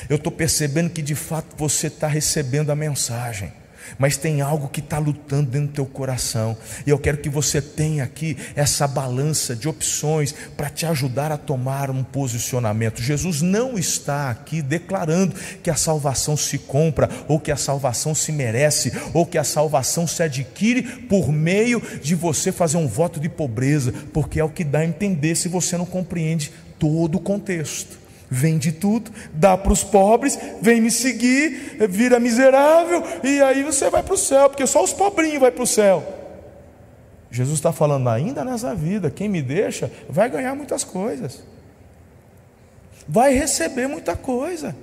Eu 0.08 0.18
estou 0.18 0.32
percebendo 0.32 0.92
que 0.92 1.02
de 1.02 1.16
fato 1.16 1.56
você 1.58 1.88
está 1.88 2.08
recebendo 2.08 2.72
a 2.72 2.76
mensagem 2.76 3.52
mas 3.98 4.18
tem 4.18 4.42
algo 4.42 4.68
que 4.68 4.80
está 4.80 4.98
lutando 4.98 5.52
dentro 5.52 5.68
do 5.68 5.74
teu 5.74 5.86
coração, 5.86 6.58
e 6.86 6.90
eu 6.90 7.00
quero 7.00 7.18
que 7.18 7.30
você 7.30 7.62
tenha 7.62 8.04
aqui 8.04 8.38
essa 8.56 8.88
balança 8.88 9.56
de 9.56 9.68
opções 9.68 10.34
para 10.56 10.70
te 10.70 10.86
ajudar 10.86 11.32
a 11.32 11.38
tomar 11.38 11.90
um 11.90 12.04
posicionamento. 12.04 13.02
Jesus 13.02 13.42
não 13.42 13.78
está 13.78 14.30
aqui 14.30 14.62
declarando 14.62 15.36
que 15.62 15.70
a 15.70 15.76
salvação 15.76 16.38
se 16.38 16.58
compra, 16.58 17.10
ou 17.28 17.40
que 17.40 17.52
a 17.52 17.58
salvação 17.58 18.16
se 18.16 18.32
merece, 18.32 18.92
ou 19.14 19.26
que 19.26 19.38
a 19.38 19.44
salvação 19.44 20.08
se 20.08 20.24
adquire 20.24 20.84
por 21.08 21.32
meio 21.32 21.82
de 22.02 22.16
você 22.16 22.52
fazer 22.52 22.78
um 22.78 22.88
voto 22.88 23.20
de 23.20 23.30
pobreza, 23.30 23.94
porque 24.14 24.40
é 24.40 24.44
o 24.44 24.50
que 24.50 24.64
dá 24.64 24.80
a 24.80 24.86
entender 24.86 25.36
se 25.36 25.48
você 25.48 25.78
não 25.78 25.86
compreende 25.86 26.52
todo 26.80 27.16
o 27.16 27.22
contexto. 27.22 28.05
Vende 28.30 28.72
tudo, 28.72 29.12
dá 29.34 29.56
para 29.56 29.72
os 29.72 29.84
pobres, 29.84 30.38
vem 30.62 30.82
me 30.82 30.90
seguir, 30.90 31.78
vira 31.88 32.20
miserável, 32.20 33.04
e 33.24 33.42
aí 33.42 33.64
você 33.64 33.90
vai 33.90 34.02
para 34.02 34.14
o 34.14 34.18
céu, 34.18 34.50
porque 34.50 34.66
só 34.66 34.84
os 34.84 34.92
pobrinhos 34.92 35.40
vai 35.40 35.52
para 35.52 35.64
o 35.64 35.68
céu. 35.68 36.04
Jesus 37.30 37.60
está 37.60 37.72
falando, 37.72 38.10
ainda 38.10 38.44
nessa 38.44 38.74
vida, 38.74 39.12
quem 39.12 39.30
me 39.30 39.42
deixa 39.42 39.92
vai 40.10 40.30
ganhar 40.30 40.56
muitas 40.56 40.84
coisas, 40.84 41.44
vai 43.08 43.34
receber 43.34 43.88
muita 43.88 44.16
coisa. 44.16 44.76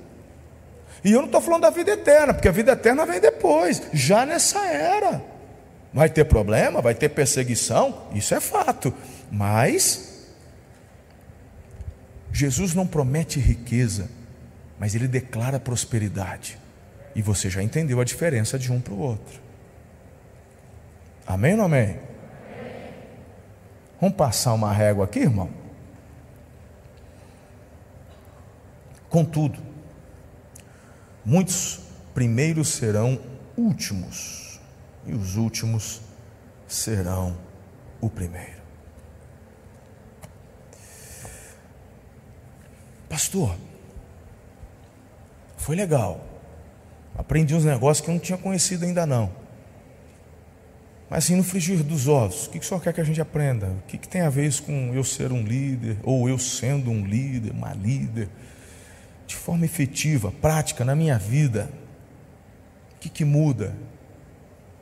E 1.03 1.11
eu 1.11 1.19
não 1.19 1.25
estou 1.25 1.41
falando 1.41 1.63
da 1.63 1.69
vida 1.69 1.91
eterna, 1.91 2.33
porque 2.33 2.47
a 2.47 2.51
vida 2.51 2.71
eterna 2.71 3.05
vem 3.05 3.19
depois, 3.19 3.81
já 3.91 4.25
nessa 4.25 4.65
era. 4.65 5.21
Vai 5.93 6.09
ter 6.09 6.23
problema, 6.23 6.81
vai 6.81 6.95
ter 6.95 7.09
perseguição, 7.09 8.03
isso 8.15 8.33
é 8.33 8.39
fato, 8.39 8.93
mas 9.29 10.12
Jesus 12.33 12.73
não 12.73 12.87
promete 12.87 13.39
riqueza, 13.39 14.09
mas 14.79 14.95
ele 14.95 15.07
declara 15.07 15.59
prosperidade. 15.59 16.57
E 17.15 17.21
você 17.21 17.47
já 17.47 17.61
entendeu 17.61 18.01
a 18.01 18.03
diferença 18.03 18.57
de 18.57 18.71
um 18.71 18.81
para 18.81 18.93
o 18.93 18.99
outro. 18.99 19.39
Amém 21.27 21.51
ou 21.51 21.59
não 21.59 21.65
amém? 21.65 21.99
Vamos 24.01 24.17
passar 24.17 24.53
uma 24.53 24.73
régua 24.73 25.05
aqui, 25.05 25.19
irmão? 25.19 25.49
Contudo, 29.09 29.59
muitos 31.23 31.81
primeiros 32.15 32.69
serão 32.69 33.21
últimos, 33.55 34.59
e 35.05 35.13
os 35.13 35.37
últimos 35.37 36.01
serão 36.67 37.37
o 38.01 38.09
primeiro. 38.09 38.52
Pastor, 43.13 43.55
foi 45.55 45.75
legal. 45.75 46.19
Aprendi 47.15 47.53
uns 47.53 47.63
negócios 47.63 48.03
que 48.03 48.09
eu 48.09 48.13
não 48.15 48.19
tinha 48.19 48.39
conhecido 48.39 48.85
ainda 48.85 49.05
não. 49.05 49.31
Mas 51.07 51.25
assim, 51.25 51.35
no 51.35 51.43
frigir 51.43 51.83
dos 51.83 52.07
ovos, 52.07 52.47
o 52.47 52.49
que 52.49 52.57
o 52.57 52.63
senhor 52.63 52.81
quer 52.81 52.91
que 52.91 52.99
a 52.99 53.03
gente 53.03 53.21
aprenda? 53.21 53.67
O 53.67 53.81
que, 53.83 53.99
que 53.99 54.07
tem 54.07 54.21
a 54.21 54.31
ver 54.31 54.47
isso 54.47 54.63
com 54.63 54.95
eu 54.95 55.03
ser 55.03 55.31
um 55.31 55.43
líder, 55.43 55.99
ou 56.01 56.27
eu 56.27 56.39
sendo 56.39 56.89
um 56.89 57.05
líder, 57.05 57.51
uma 57.51 57.71
líder, 57.75 58.29
de 59.27 59.35
forma 59.35 59.63
efetiva, 59.63 60.31
prática 60.31 60.83
na 60.83 60.95
minha 60.95 61.19
vida? 61.19 61.69
O 62.95 62.99
que, 62.99 63.09
que 63.09 63.23
muda? 63.23 63.75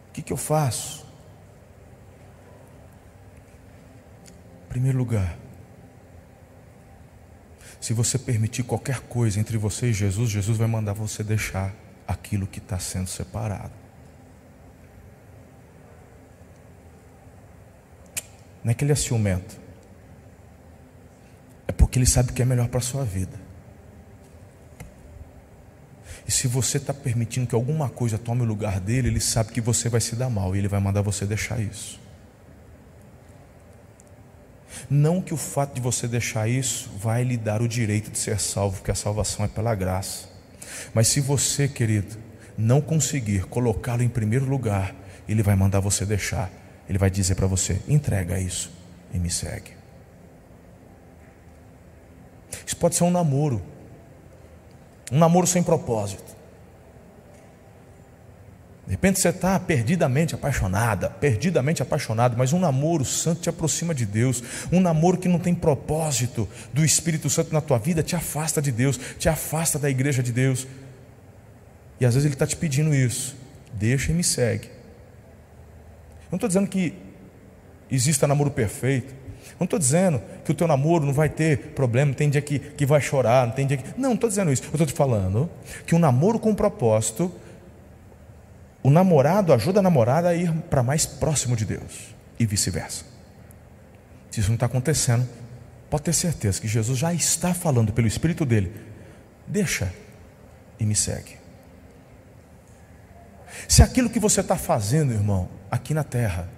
O 0.07 0.13
que, 0.13 0.21
que 0.21 0.31
eu 0.31 0.37
faço? 0.37 1.05
Em 4.67 4.69
primeiro 4.69 4.97
lugar, 4.97 5.37
se 7.81 7.93
você 7.93 8.19
permitir 8.19 8.61
qualquer 8.61 8.99
coisa 9.01 9.39
entre 9.39 9.57
você 9.57 9.87
e 9.87 9.93
Jesus, 9.93 10.29
Jesus 10.29 10.55
vai 10.55 10.67
mandar 10.67 10.93
você 10.93 11.23
deixar 11.23 11.73
aquilo 12.07 12.45
que 12.45 12.59
está 12.59 12.77
sendo 12.77 13.07
separado. 13.07 13.73
Não 18.63 18.71
é 18.71 18.75
que 18.75 18.83
ele 18.83 18.91
é 18.91 18.95
ciumento, 18.95 19.59
é 21.67 21.71
porque 21.71 21.97
ele 21.97 22.05
sabe 22.05 22.31
que 22.31 22.43
é 22.43 22.45
melhor 22.45 22.67
para 22.67 22.77
a 22.77 22.83
sua 22.83 23.03
vida. 23.03 23.39
E 26.27 26.31
se 26.31 26.47
você 26.47 26.77
está 26.77 26.93
permitindo 26.93 27.47
que 27.47 27.55
alguma 27.55 27.89
coisa 27.89 28.17
tome 28.19 28.43
o 28.43 28.45
lugar 28.45 28.79
dele, 28.79 29.07
ele 29.07 29.19
sabe 29.19 29.51
que 29.51 29.59
você 29.59 29.89
vai 29.89 29.99
se 29.99 30.15
dar 30.15 30.29
mal 30.29 30.55
e 30.55 30.59
ele 30.59 30.67
vai 30.67 30.79
mandar 30.79 31.01
você 31.01 31.25
deixar 31.25 31.59
isso. 31.59 32.00
Não 34.89 35.21
que 35.21 35.33
o 35.33 35.37
fato 35.37 35.75
de 35.75 35.81
você 35.81 36.07
deixar 36.07 36.47
isso 36.47 36.89
vai 36.97 37.23
lhe 37.23 37.37
dar 37.37 37.61
o 37.61 37.67
direito 37.67 38.11
de 38.11 38.17
ser 38.17 38.39
salvo, 38.39 38.77
porque 38.77 38.91
a 38.91 38.95
salvação 38.95 39.45
é 39.45 39.47
pela 39.47 39.75
graça. 39.75 40.29
Mas 40.93 41.07
se 41.07 41.19
você, 41.19 41.67
querido, 41.67 42.17
não 42.57 42.81
conseguir 42.81 43.45
colocá-lo 43.45 44.03
em 44.03 44.09
primeiro 44.09 44.45
lugar, 44.45 44.95
ele 45.27 45.43
vai 45.43 45.55
mandar 45.55 45.79
você 45.79 46.05
deixar. 46.05 46.49
Ele 46.87 46.97
vai 46.97 47.09
dizer 47.09 47.35
para 47.35 47.47
você: 47.47 47.79
entrega 47.87 48.39
isso 48.39 48.71
e 49.13 49.17
me 49.17 49.29
segue. 49.29 49.71
Isso 52.65 52.75
pode 52.77 52.95
ser 52.95 53.03
um 53.03 53.11
namoro, 53.11 53.61
um 55.11 55.17
namoro 55.17 55.47
sem 55.47 55.63
propósito. 55.63 56.40
De 58.85 58.91
repente 58.91 59.19
você 59.19 59.29
está 59.29 59.59
perdidamente 59.59 60.33
apaixonada, 60.33 61.09
perdidamente 61.09 61.81
apaixonado, 61.81 62.35
mas 62.37 62.51
um 62.51 62.59
namoro 62.59 63.05
santo 63.05 63.41
te 63.41 63.49
aproxima 63.49 63.93
de 63.93 64.05
Deus, 64.05 64.43
um 64.71 64.79
namoro 64.79 65.17
que 65.17 65.29
não 65.29 65.39
tem 65.39 65.53
propósito 65.53 66.49
do 66.73 66.83
Espírito 66.83 67.29
Santo 67.29 67.53
na 67.53 67.61
tua 67.61 67.77
vida 67.77 68.03
te 68.03 68.15
afasta 68.15 68.61
de 68.61 68.71
Deus, 68.71 68.99
te 69.17 69.29
afasta 69.29 69.77
da 69.77 69.89
igreja 69.89 70.23
de 70.23 70.31
Deus. 70.31 70.67
E 71.99 72.05
às 72.05 72.15
vezes 72.15 72.25
Ele 72.25 72.33
está 72.33 72.47
te 72.47 72.55
pedindo 72.55 72.93
isso, 72.93 73.35
deixa 73.73 74.11
e 74.11 74.15
me 74.15 74.23
segue. 74.23 74.65
Eu 74.65 76.31
não 76.31 76.37
estou 76.37 76.47
dizendo 76.47 76.67
que 76.67 76.93
exista 77.89 78.27
namoro 78.27 78.49
perfeito, 78.49 79.13
não 79.59 79.65
estou 79.65 79.77
dizendo 79.77 80.19
que 80.43 80.51
o 80.51 80.55
teu 80.55 80.67
namoro 80.67 81.05
não 81.05 81.13
vai 81.13 81.29
ter 81.29 81.73
problema, 81.75 82.13
tem 82.13 82.29
dia 82.29 82.41
que, 82.41 82.57
que 82.57 82.85
vai 82.85 82.99
chorar, 82.99 83.45
não 83.45 83.53
tem 83.53 83.67
dia 83.67 83.77
que. 83.77 83.87
Não, 83.95 84.09
não 84.09 84.15
estou 84.15 84.27
dizendo 84.27 84.51
isso. 84.51 84.63
Eu 84.63 84.71
estou 84.71 84.87
te 84.87 84.93
falando 84.93 85.47
que 85.85 85.93
um 85.93 85.99
namoro 85.99 86.39
com 86.39 86.55
propósito 86.55 87.31
o 88.83 88.89
namorado 88.89 89.53
ajuda 89.53 89.79
a 89.79 89.83
namorada 89.83 90.29
a 90.29 90.35
ir 90.35 90.51
para 90.69 90.81
mais 90.81 91.05
próximo 91.05 91.55
de 91.55 91.65
Deus 91.65 92.15
e 92.39 92.45
vice-versa. 92.45 93.05
Se 94.29 94.39
isso 94.39 94.49
não 94.49 94.55
está 94.55 94.65
acontecendo, 94.65 95.27
pode 95.89 96.03
ter 96.03 96.13
certeza 96.13 96.59
que 96.59 96.67
Jesus 96.67 96.97
já 96.97 97.13
está 97.13 97.53
falando 97.53 97.93
pelo 97.93 98.07
Espírito 98.07 98.45
dele: 98.45 98.73
deixa 99.47 99.91
e 100.79 100.85
me 100.85 100.95
segue. 100.95 101.37
Se 103.67 103.83
aquilo 103.83 104.09
que 104.09 104.19
você 104.19 104.41
está 104.41 104.55
fazendo, 104.55 105.13
irmão, 105.13 105.49
aqui 105.69 105.93
na 105.93 106.03
terra, 106.03 106.49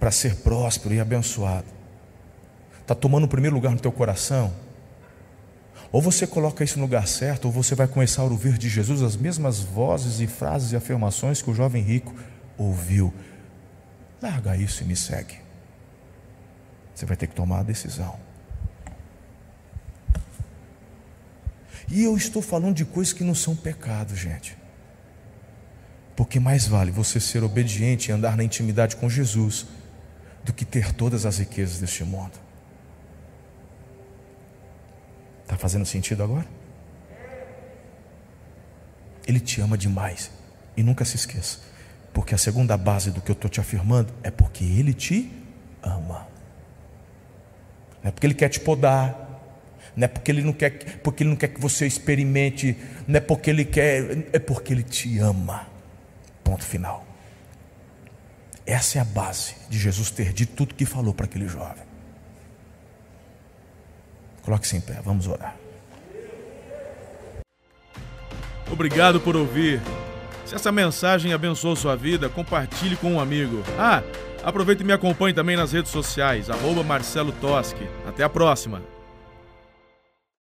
para 0.00 0.10
ser 0.10 0.36
próspero 0.36 0.94
e 0.94 1.00
abençoado, 1.00 1.66
está 2.80 2.94
tomando 2.94 3.24
o 3.24 3.28
primeiro 3.28 3.54
lugar 3.54 3.72
no 3.72 3.78
teu 3.78 3.92
coração, 3.92 4.52
ou 5.94 6.02
você 6.02 6.26
coloca 6.26 6.64
isso 6.64 6.76
no 6.76 6.86
lugar 6.86 7.06
certo, 7.06 7.44
ou 7.44 7.52
você 7.52 7.76
vai 7.76 7.86
começar 7.86 8.22
a 8.22 8.24
ouvir 8.24 8.58
de 8.58 8.68
Jesus 8.68 9.00
as 9.00 9.14
mesmas 9.16 9.60
vozes 9.60 10.18
e 10.18 10.26
frases 10.26 10.72
e 10.72 10.76
afirmações 10.76 11.40
que 11.40 11.48
o 11.48 11.54
jovem 11.54 11.84
rico 11.84 12.12
ouviu. 12.58 13.14
Larga 14.20 14.56
isso 14.56 14.82
e 14.82 14.86
me 14.86 14.96
segue. 14.96 15.36
Você 16.92 17.06
vai 17.06 17.16
ter 17.16 17.28
que 17.28 17.34
tomar 17.36 17.60
a 17.60 17.62
decisão. 17.62 18.18
E 21.88 22.02
eu 22.02 22.16
estou 22.16 22.42
falando 22.42 22.74
de 22.74 22.84
coisas 22.84 23.12
que 23.12 23.22
não 23.22 23.32
são 23.32 23.54
pecado, 23.54 24.16
gente. 24.16 24.58
Porque 26.16 26.40
mais 26.40 26.66
vale 26.66 26.90
você 26.90 27.20
ser 27.20 27.44
obediente 27.44 28.08
e 28.08 28.12
andar 28.12 28.36
na 28.36 28.42
intimidade 28.42 28.96
com 28.96 29.08
Jesus 29.08 29.64
do 30.42 30.52
que 30.52 30.64
ter 30.64 30.92
todas 30.92 31.24
as 31.24 31.38
riquezas 31.38 31.78
deste 31.78 32.02
mundo. 32.02 32.43
Está 35.54 35.62
fazendo 35.62 35.86
sentido 35.86 36.24
agora? 36.24 36.46
Ele 39.24 39.38
te 39.38 39.60
ama 39.60 39.78
demais. 39.78 40.32
E 40.76 40.82
nunca 40.82 41.04
se 41.04 41.14
esqueça. 41.14 41.60
Porque 42.12 42.34
a 42.34 42.38
segunda 42.38 42.76
base 42.76 43.12
do 43.12 43.20
que 43.20 43.30
eu 43.30 43.34
estou 43.34 43.48
te 43.48 43.60
afirmando 43.60 44.12
é 44.24 44.32
porque 44.32 44.64
Ele 44.64 44.92
te 44.92 45.30
ama. 45.80 46.26
Não 48.02 48.08
é 48.08 48.10
porque 48.10 48.26
Ele 48.26 48.34
quer 48.34 48.48
te 48.48 48.58
podar. 48.58 49.22
Não 49.96 50.06
é 50.06 50.08
porque 50.08 50.32
ele 50.32 50.42
não 50.42 50.52
quer, 50.52 50.98
porque 51.04 51.22
ele 51.22 51.30
não 51.30 51.36
quer 51.36 51.46
que 51.46 51.60
você 51.60 51.86
experimente, 51.86 52.76
não 53.06 53.16
é 53.16 53.20
porque 53.20 53.48
ele 53.48 53.64
quer, 53.64 54.26
é 54.32 54.40
porque 54.40 54.72
ele 54.72 54.82
te 54.82 55.20
ama. 55.20 55.68
Ponto 56.42 56.64
final. 56.64 57.06
Essa 58.66 58.98
é 58.98 59.00
a 59.00 59.04
base 59.04 59.54
de 59.70 59.78
Jesus 59.78 60.10
ter 60.10 60.32
dito 60.32 60.52
tudo 60.56 60.74
que 60.74 60.84
falou 60.84 61.14
para 61.14 61.26
aquele 61.26 61.46
jovem. 61.46 61.84
Coloque-se 64.44 64.76
em 64.76 64.80
pé, 64.80 65.00
vamos 65.02 65.26
orar. 65.26 65.56
Obrigado 68.70 69.20
por 69.20 69.36
ouvir. 69.36 69.80
Se 70.44 70.54
essa 70.54 70.70
mensagem 70.70 71.32
abençoou 71.32 71.74
sua 71.74 71.96
vida, 71.96 72.28
compartilhe 72.28 72.96
com 72.96 73.12
um 73.14 73.20
amigo. 73.20 73.62
Ah, 73.78 74.02
aproveite 74.42 74.82
e 74.82 74.86
me 74.86 74.92
acompanhe 74.92 75.34
também 75.34 75.56
nas 75.56 75.72
redes 75.72 75.90
sociais, 75.90 76.50
arroba 76.50 76.82
Marcelo 76.82 77.32
Toschi. 77.32 77.88
Até 78.06 78.22
a 78.22 78.28
próxima! 78.28 78.93